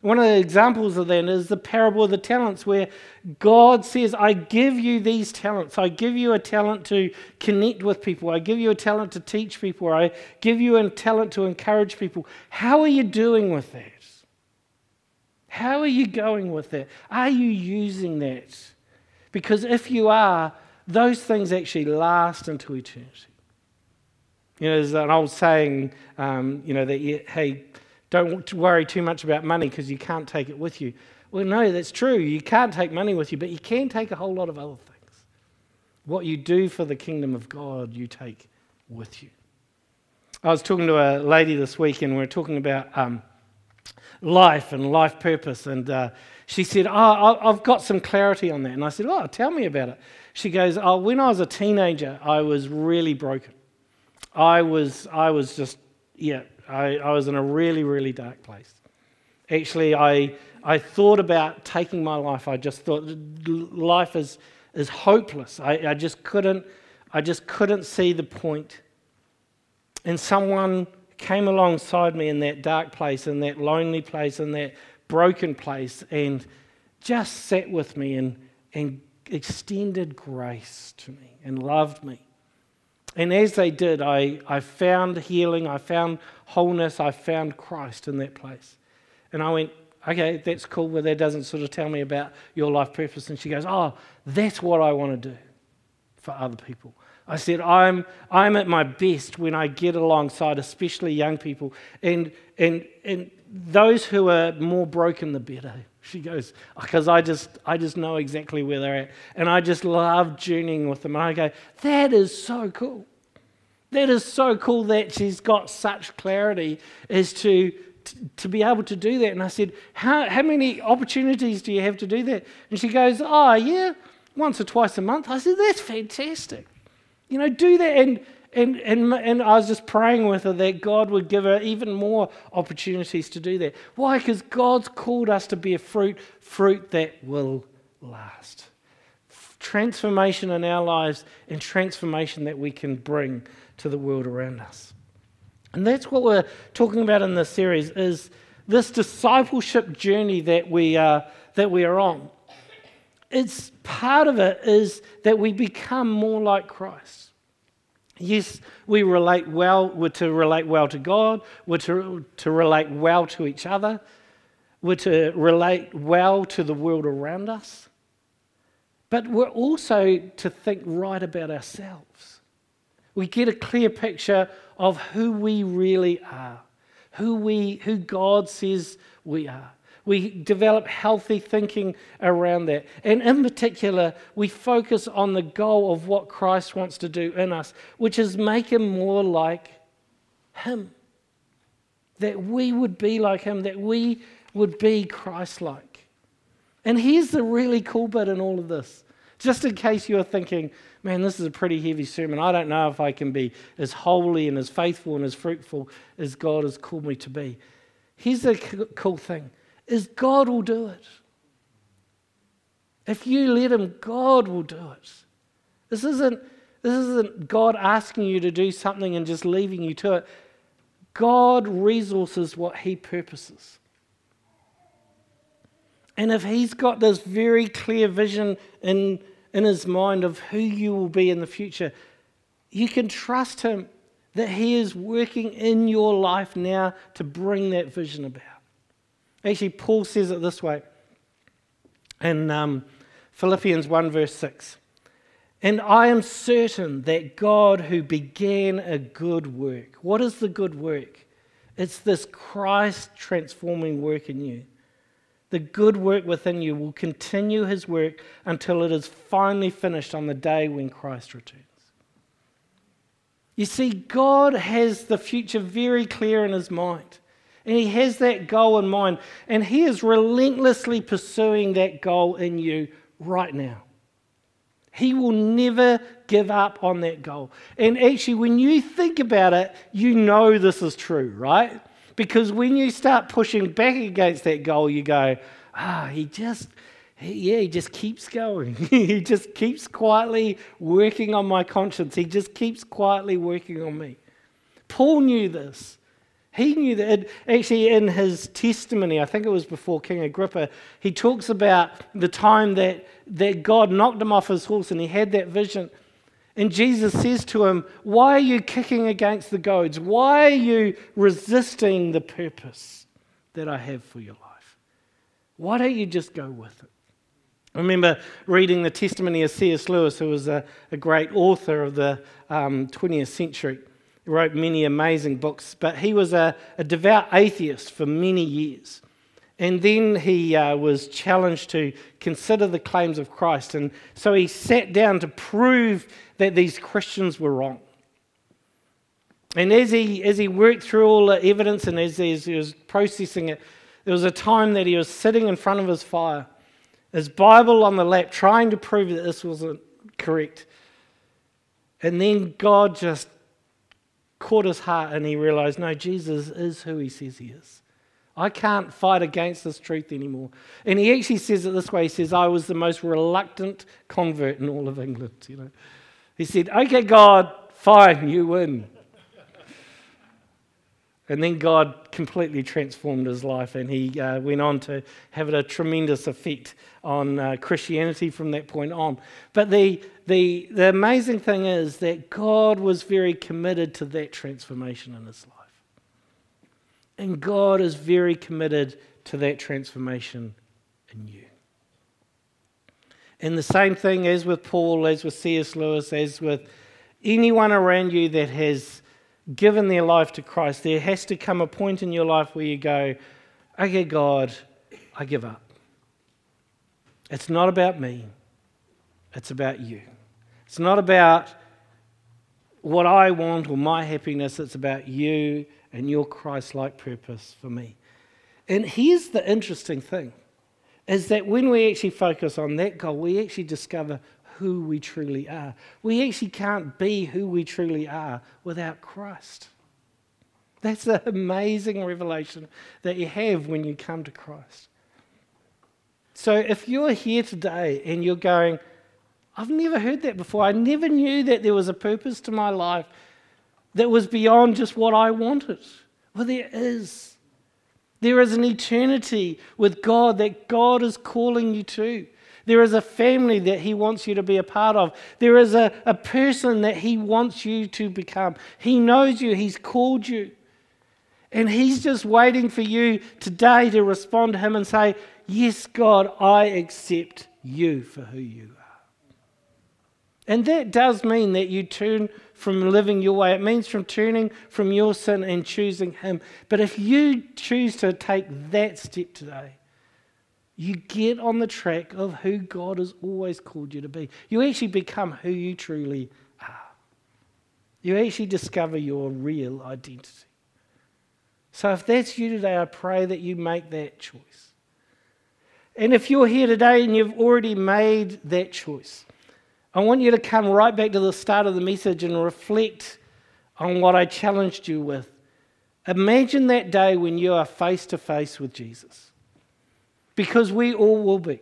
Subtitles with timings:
[0.03, 2.89] One of the examples of that is the parable of the talents, where
[3.39, 5.77] God says, I give you these talents.
[5.77, 8.31] I give you a talent to connect with people.
[8.31, 9.93] I give you a talent to teach people.
[9.93, 12.27] I give you a talent to encourage people.
[12.49, 14.00] How are you doing with that?
[15.61, 16.89] How are you going with that?
[17.11, 18.59] Are you using that?
[19.31, 20.55] Because if you are,
[20.89, 23.27] those things actually last into eternity.
[24.59, 27.65] You know, there's an old saying, um, you know, that, you, hey,
[28.09, 30.95] don't worry too much about money because you can't take it with you.
[31.31, 32.17] Well, no, that's true.
[32.17, 34.77] You can't take money with you, but you can take a whole lot of other
[34.77, 35.25] things.
[36.07, 38.49] What you do for the kingdom of God, you take
[38.89, 39.29] with you.
[40.43, 43.23] I was talking to a lady this week, and we are talking about um,
[44.23, 45.67] life and life purpose.
[45.67, 46.11] And uh,
[46.47, 48.73] she said, Oh, I've got some clarity on that.
[48.73, 50.01] And I said, Oh, tell me about it.
[50.33, 53.55] She goes, Oh, when I was a teenager, I was really broken.
[54.35, 55.79] I was, I was just,
[56.15, 58.73] yeah, I, I was in a really, really dark place.
[59.51, 62.47] Actually, I, I thought about taking my life.
[62.47, 63.05] I just thought
[63.47, 64.39] life is,
[64.75, 65.59] is hopeless.
[65.59, 66.65] I, I just couldn't,
[67.13, 68.81] I just couldn't see the point.
[70.05, 70.87] And someone
[71.21, 74.75] came alongside me in that dark place, in that lonely place, in that
[75.07, 76.45] broken place, and
[77.01, 78.37] just sat with me and,
[78.75, 82.21] and extended grace to me and loved me.
[83.17, 88.19] And as they did, I, I found healing, I found wholeness, I found Christ in
[88.19, 88.77] that place.
[89.33, 89.71] And I went,
[90.09, 93.29] okay, that's cool, but that doesn't sort of tell me about your life purpose.
[93.29, 95.37] And she goes, oh, that's what I want to do
[96.17, 96.95] for other people.
[97.31, 102.33] I said, I'm, I'm at my best when I get alongside, especially young people, and,
[102.59, 105.75] and, and those who are more broken, the better.
[106.03, 109.11] She goes, because I just, I just know exactly where they're at.
[109.37, 111.15] And I just love journeying with them.
[111.15, 111.51] And I go,
[111.83, 113.05] that is so cool.
[113.91, 118.83] That is so cool that she's got such clarity as to, to, to be able
[118.85, 119.33] to do that.
[119.33, 122.47] And I said, how, how many opportunities do you have to do that?
[122.71, 123.93] And she goes, oh, yeah,
[124.35, 125.29] once or twice a month.
[125.29, 126.67] I said, that's fantastic.
[127.31, 127.97] You know, do that.
[127.97, 128.21] And,
[128.53, 131.93] and, and, and I was just praying with her that God would give her even
[131.93, 133.75] more opportunities to do that.
[133.95, 134.19] Why?
[134.19, 137.65] Because God's called us to be a fruit, fruit that will
[138.03, 138.67] last.
[139.61, 143.47] Transformation in our lives and transformation that we can bring
[143.79, 144.93] to the world around us.
[145.73, 148.31] And that's what we're talking about in this series is
[148.67, 152.29] this discipleship journey that we are, that we are on
[153.31, 157.31] it's part of it is that we become more like Christ.
[158.19, 163.27] Yes, we relate well, we're to relate well to God, we're to, to relate well
[163.29, 164.01] to each other,
[164.83, 167.89] we're to relate well to the world around us.
[169.11, 172.41] but we're also to think right about ourselves.
[173.15, 176.61] We get a clear picture of who we really are,
[177.13, 179.73] who, we, who God says we are.
[180.05, 182.87] We develop healthy thinking around that.
[183.05, 187.53] And in particular, we focus on the goal of what Christ wants to do in
[187.53, 189.71] us, which is make him more like
[190.55, 190.91] him.
[192.19, 194.23] That we would be like him, that we
[194.55, 196.07] would be Christ like.
[196.85, 199.05] And here's the really cool bit in all of this.
[199.39, 200.71] Just in case you're thinking,
[201.03, 202.39] man, this is a pretty heavy sermon.
[202.39, 205.89] I don't know if I can be as holy and as faithful and as fruitful
[206.19, 207.59] as God has called me to be.
[208.17, 208.55] Here's the
[208.95, 209.51] cool thing
[209.91, 211.05] is God will do it.
[213.07, 215.13] If you let him, God will do it.
[215.89, 216.41] This isn't,
[216.83, 220.29] this isn't God asking you to do something and just leaving you to it.
[221.13, 223.79] God resources what he purposes.
[226.17, 229.19] And if he's got this very clear vision in,
[229.53, 231.93] in his mind of who you will be in the future,
[232.71, 233.89] you can trust him
[234.35, 238.60] that he is working in your life now to bring that vision about.
[239.45, 240.83] Actually, Paul says it this way
[242.21, 242.85] in um,
[243.33, 244.77] Philippians 1, verse 6.
[245.63, 250.75] And I am certain that God, who began a good work, what is the good
[250.75, 251.27] work?
[251.77, 254.65] It's this Christ transforming work in you.
[255.51, 260.27] The good work within you will continue his work until it is finally finished on
[260.27, 261.65] the day when Christ returns.
[263.57, 267.19] You see, God has the future very clear in his mind.
[267.71, 269.19] And he has that goal in mind.
[269.47, 272.89] And he is relentlessly pursuing that goal in you
[273.21, 273.85] right now.
[274.91, 277.53] He will never give up on that goal.
[277.79, 281.81] And actually, when you think about it, you know this is true, right?
[282.17, 285.37] Because when you start pushing back against that goal, you go,
[285.73, 286.71] ah, he just,
[287.21, 288.75] yeah, he just keeps going.
[288.91, 292.17] he just keeps quietly working on my conscience.
[292.17, 294.17] He just keeps quietly working on me.
[294.89, 295.99] Paul knew this.
[296.61, 297.27] He knew that.
[297.49, 300.69] Actually, in his testimony, I think it was before King Agrippa,
[301.01, 305.07] he talks about the time that, that God knocked him off his horse and he
[305.07, 305.89] had that vision.
[306.57, 309.99] And Jesus says to him, Why are you kicking against the goads?
[309.99, 313.07] Why are you resisting the purpose
[313.55, 314.79] that I have for your life?
[315.57, 316.91] Why don't you just go with it?
[317.75, 319.89] I remember reading the testimony of C.S.
[319.89, 323.79] Lewis, who was a, a great author of the um, 20th century
[324.31, 329.03] wrote many amazing books, but he was a, a devout atheist for many years.
[329.59, 333.75] And then he uh, was challenged to consider the claims of Christ.
[333.75, 336.07] And so he sat down to prove
[336.39, 337.81] that these Christians were wrong.
[339.57, 342.73] And as he, as he worked through all the evidence and as, as he was
[342.73, 343.61] processing it,
[344.05, 346.47] there was a time that he was sitting in front of his fire,
[347.13, 349.81] his Bible on the lap, trying to prove that this wasn't
[350.17, 350.67] correct.
[352.01, 353.29] And then God just
[354.41, 357.83] caught his heart and he realized, no, Jesus is who he says he is.
[358.37, 360.51] I can't fight against this truth anymore.
[360.85, 364.59] And he actually says it this way he says, I was the most reluctant convert
[364.59, 365.47] in all of England.
[365.47, 365.71] You know,
[366.37, 368.89] He said, Okay, God, fine, you win.
[371.29, 375.01] And then God completely transformed his life, and he uh, went on to
[375.31, 376.75] have a tremendous effect
[377.05, 379.17] on uh, Christianity from that point on.
[379.53, 385.15] But the, the, the amazing thing is that God was very committed to that transformation
[385.15, 385.57] in his life.
[387.19, 390.55] And God is very committed to that transformation
[391.13, 391.47] in you.
[393.41, 395.75] And the same thing as with Paul, as with C.S.
[395.75, 396.69] Lewis, as with
[397.25, 399.03] anyone around you that has
[399.53, 402.65] given their life to Christ, there has to come a point in your life where
[402.65, 403.17] you go,
[403.79, 404.55] okay, God,
[405.17, 405.61] I give up.
[407.31, 408.27] It's not about me,
[409.35, 410.03] it's about you.
[410.71, 411.49] It's not about
[412.81, 417.69] what I want or my happiness, it's about you and your Christ like purpose for
[417.69, 417.97] me.
[418.69, 420.33] And here's the interesting thing
[421.09, 424.21] is that when we actually focus on that goal, we actually discover
[424.59, 425.75] who we truly are.
[426.05, 429.71] We actually can't be who we truly are without Christ.
[430.83, 432.69] That's an amazing revelation
[433.03, 434.87] that you have when you come to Christ.
[436.33, 438.79] So if you're here today and you're going,
[439.61, 442.71] I've never heard that before, I never knew that there was a purpose to my
[442.71, 443.05] life
[443.95, 445.81] that was beyond just what I wanted.
[446.35, 447.37] Well, there is.
[448.23, 452.27] There is an eternity with God that God is calling you to.
[452.65, 455.13] There is a family that He wants you to be a part of.
[455.41, 458.55] There is a, a person that He wants you to become.
[458.79, 460.53] He knows you, He's called you.
[461.53, 466.33] And He's just waiting for you today to respond to Him and say, Yes, God,
[466.41, 468.80] I accept you for who you are.
[470.51, 473.55] And that does mean that you turn from living your way.
[473.55, 476.41] It means from turning from your sin and choosing Him.
[476.69, 479.77] But if you choose to take that step today,
[480.75, 484.29] you get on the track of who God has always called you to be.
[484.49, 486.91] You actually become who you truly are.
[488.03, 490.47] You actually discover your real identity.
[491.71, 494.73] So if that's you today, I pray that you make that choice.
[495.95, 499.25] And if you're here today and you've already made that choice,
[499.93, 503.19] I want you to come right back to the start of the message and reflect
[503.79, 505.29] on what I challenged you with.
[506.07, 509.31] Imagine that day when you are face to face with Jesus
[510.37, 511.61] because we all will be.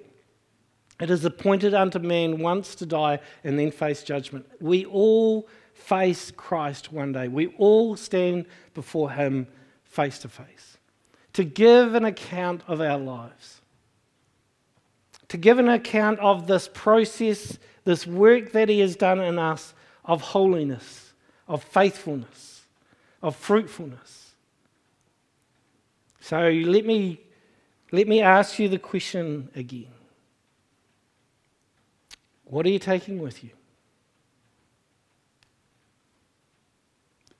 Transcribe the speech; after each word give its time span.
It 1.01 1.11
is 1.11 1.25
appointed 1.25 1.75
unto 1.75 1.99
man 1.99 2.38
once 2.38 2.75
to 2.77 2.87
die 2.87 3.21
and 3.45 3.59
then 3.59 3.71
face 3.71 4.03
judgment. 4.03 4.47
We 4.61 4.85
all 4.87 5.49
face 5.75 6.31
Christ 6.31 6.93
one 6.93 7.12
day. 7.12 7.29
We 7.29 7.49
all 7.59 7.97
stand 7.97 8.47
before 8.75 9.11
him 9.11 9.47
face 9.85 10.19
to 10.21 10.29
face 10.29 10.79
to 11.38 11.45
give 11.45 11.95
an 11.95 12.05
account 12.05 12.62
of 12.67 12.81
our 12.81 12.99
lives, 12.99 13.58
to 15.29 15.37
give 15.37 15.59
an 15.59 15.69
account 15.69 16.19
of 16.21 16.47
this 16.47 16.69
process, 16.73 17.59
this 17.85 18.07
work 18.07 18.53
that 18.53 18.69
he 18.69 18.81
has 18.81 18.97
done 18.97 19.21
in 19.21 19.38
us 19.38 19.75
of 20.05 20.23
holiness, 20.23 21.12
of 21.47 21.62
faithfulness, 21.62 22.62
of 23.23 23.37
fruitfulness. 23.37 24.35
So 26.21 26.49
let 26.49 26.85
me 26.85 27.21
let 27.91 28.07
me 28.07 28.21
ask 28.21 28.59
you 28.59 28.69
the 28.69 28.79
question 28.79 29.49
again 29.55 29.93
What 32.45 32.67
are 32.67 32.71
you 32.71 32.79
taking 32.79 33.21
with 33.21 33.43
you? 33.43 33.51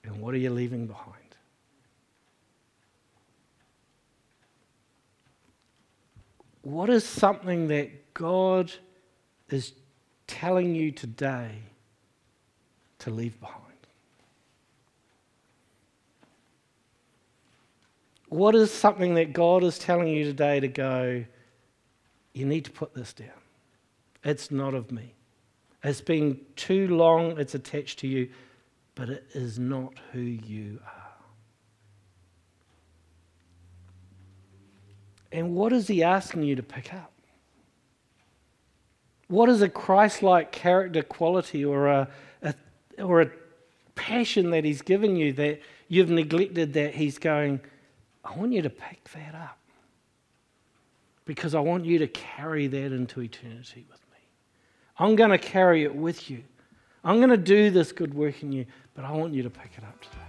And 0.03 0.19
what 0.21 0.33
are 0.33 0.37
you 0.37 0.49
leaving 0.49 0.87
behind? 0.87 1.18
What 6.69 6.91
is 6.91 7.03
something 7.03 7.69
that 7.69 8.13
God 8.13 8.71
is 9.49 9.73
telling 10.27 10.75
you 10.75 10.91
today 10.91 11.49
to 12.99 13.09
leave 13.09 13.39
behind? 13.39 13.63
What 18.27 18.53
is 18.53 18.71
something 18.71 19.15
that 19.15 19.33
God 19.33 19.63
is 19.63 19.79
telling 19.79 20.09
you 20.09 20.25
today 20.25 20.59
to 20.59 20.67
go, 20.67 21.25
you 22.33 22.45
need 22.45 22.65
to 22.65 22.71
put 22.71 22.93
this 22.93 23.13
down? 23.13 23.29
It's 24.23 24.51
not 24.51 24.75
of 24.75 24.91
me. 24.91 25.15
It's 25.83 26.01
been 26.01 26.39
too 26.55 26.87
long, 26.95 27.39
it's 27.39 27.55
attached 27.55 27.97
to 27.99 28.07
you, 28.07 28.29
but 28.93 29.09
it 29.09 29.25
is 29.33 29.57
not 29.57 29.93
who 30.11 30.19
you 30.19 30.79
are. 30.85 30.98
And 35.31 35.55
what 35.55 35.73
is 35.73 35.87
he 35.87 36.03
asking 36.03 36.43
you 36.43 36.55
to 36.55 36.63
pick 36.63 36.93
up? 36.93 37.11
What 39.27 39.47
is 39.49 39.61
a 39.61 39.69
Christ 39.69 40.23
like 40.23 40.51
character 40.51 41.03
quality 41.03 41.63
or 41.63 41.87
a, 41.87 42.07
a, 42.41 42.53
or 42.97 43.21
a 43.21 43.31
passion 43.93 44.49
that 44.51 44.63
he's 44.63 44.81
given 44.81 45.15
you 45.15 45.33
that 45.33 45.61
you've 45.87 46.09
neglected 46.09 46.73
that 46.73 46.95
he's 46.95 47.19
going, 47.19 47.59
I 48.23 48.35
want 48.35 48.53
you 48.53 48.61
to 48.63 48.69
pick 48.69 49.07
that 49.11 49.35
up 49.35 49.59
because 51.25 51.53
I 51.53 51.59
want 51.59 51.85
you 51.85 51.99
to 51.99 52.07
carry 52.07 52.65
that 52.65 52.91
into 52.91 53.21
eternity 53.21 53.85
with 53.89 54.01
me. 54.11 54.17
I'm 54.97 55.15
going 55.15 55.29
to 55.29 55.37
carry 55.37 55.83
it 55.83 55.95
with 55.95 56.29
you. 56.31 56.43
I'm 57.03 57.17
going 57.17 57.29
to 57.29 57.37
do 57.37 57.69
this 57.69 57.91
good 57.91 58.13
work 58.13 58.41
in 58.41 58.51
you, 58.51 58.65
but 58.95 59.05
I 59.05 59.11
want 59.11 59.33
you 59.33 59.43
to 59.43 59.49
pick 59.49 59.71
it 59.77 59.83
up 59.83 60.01
today. 60.01 60.28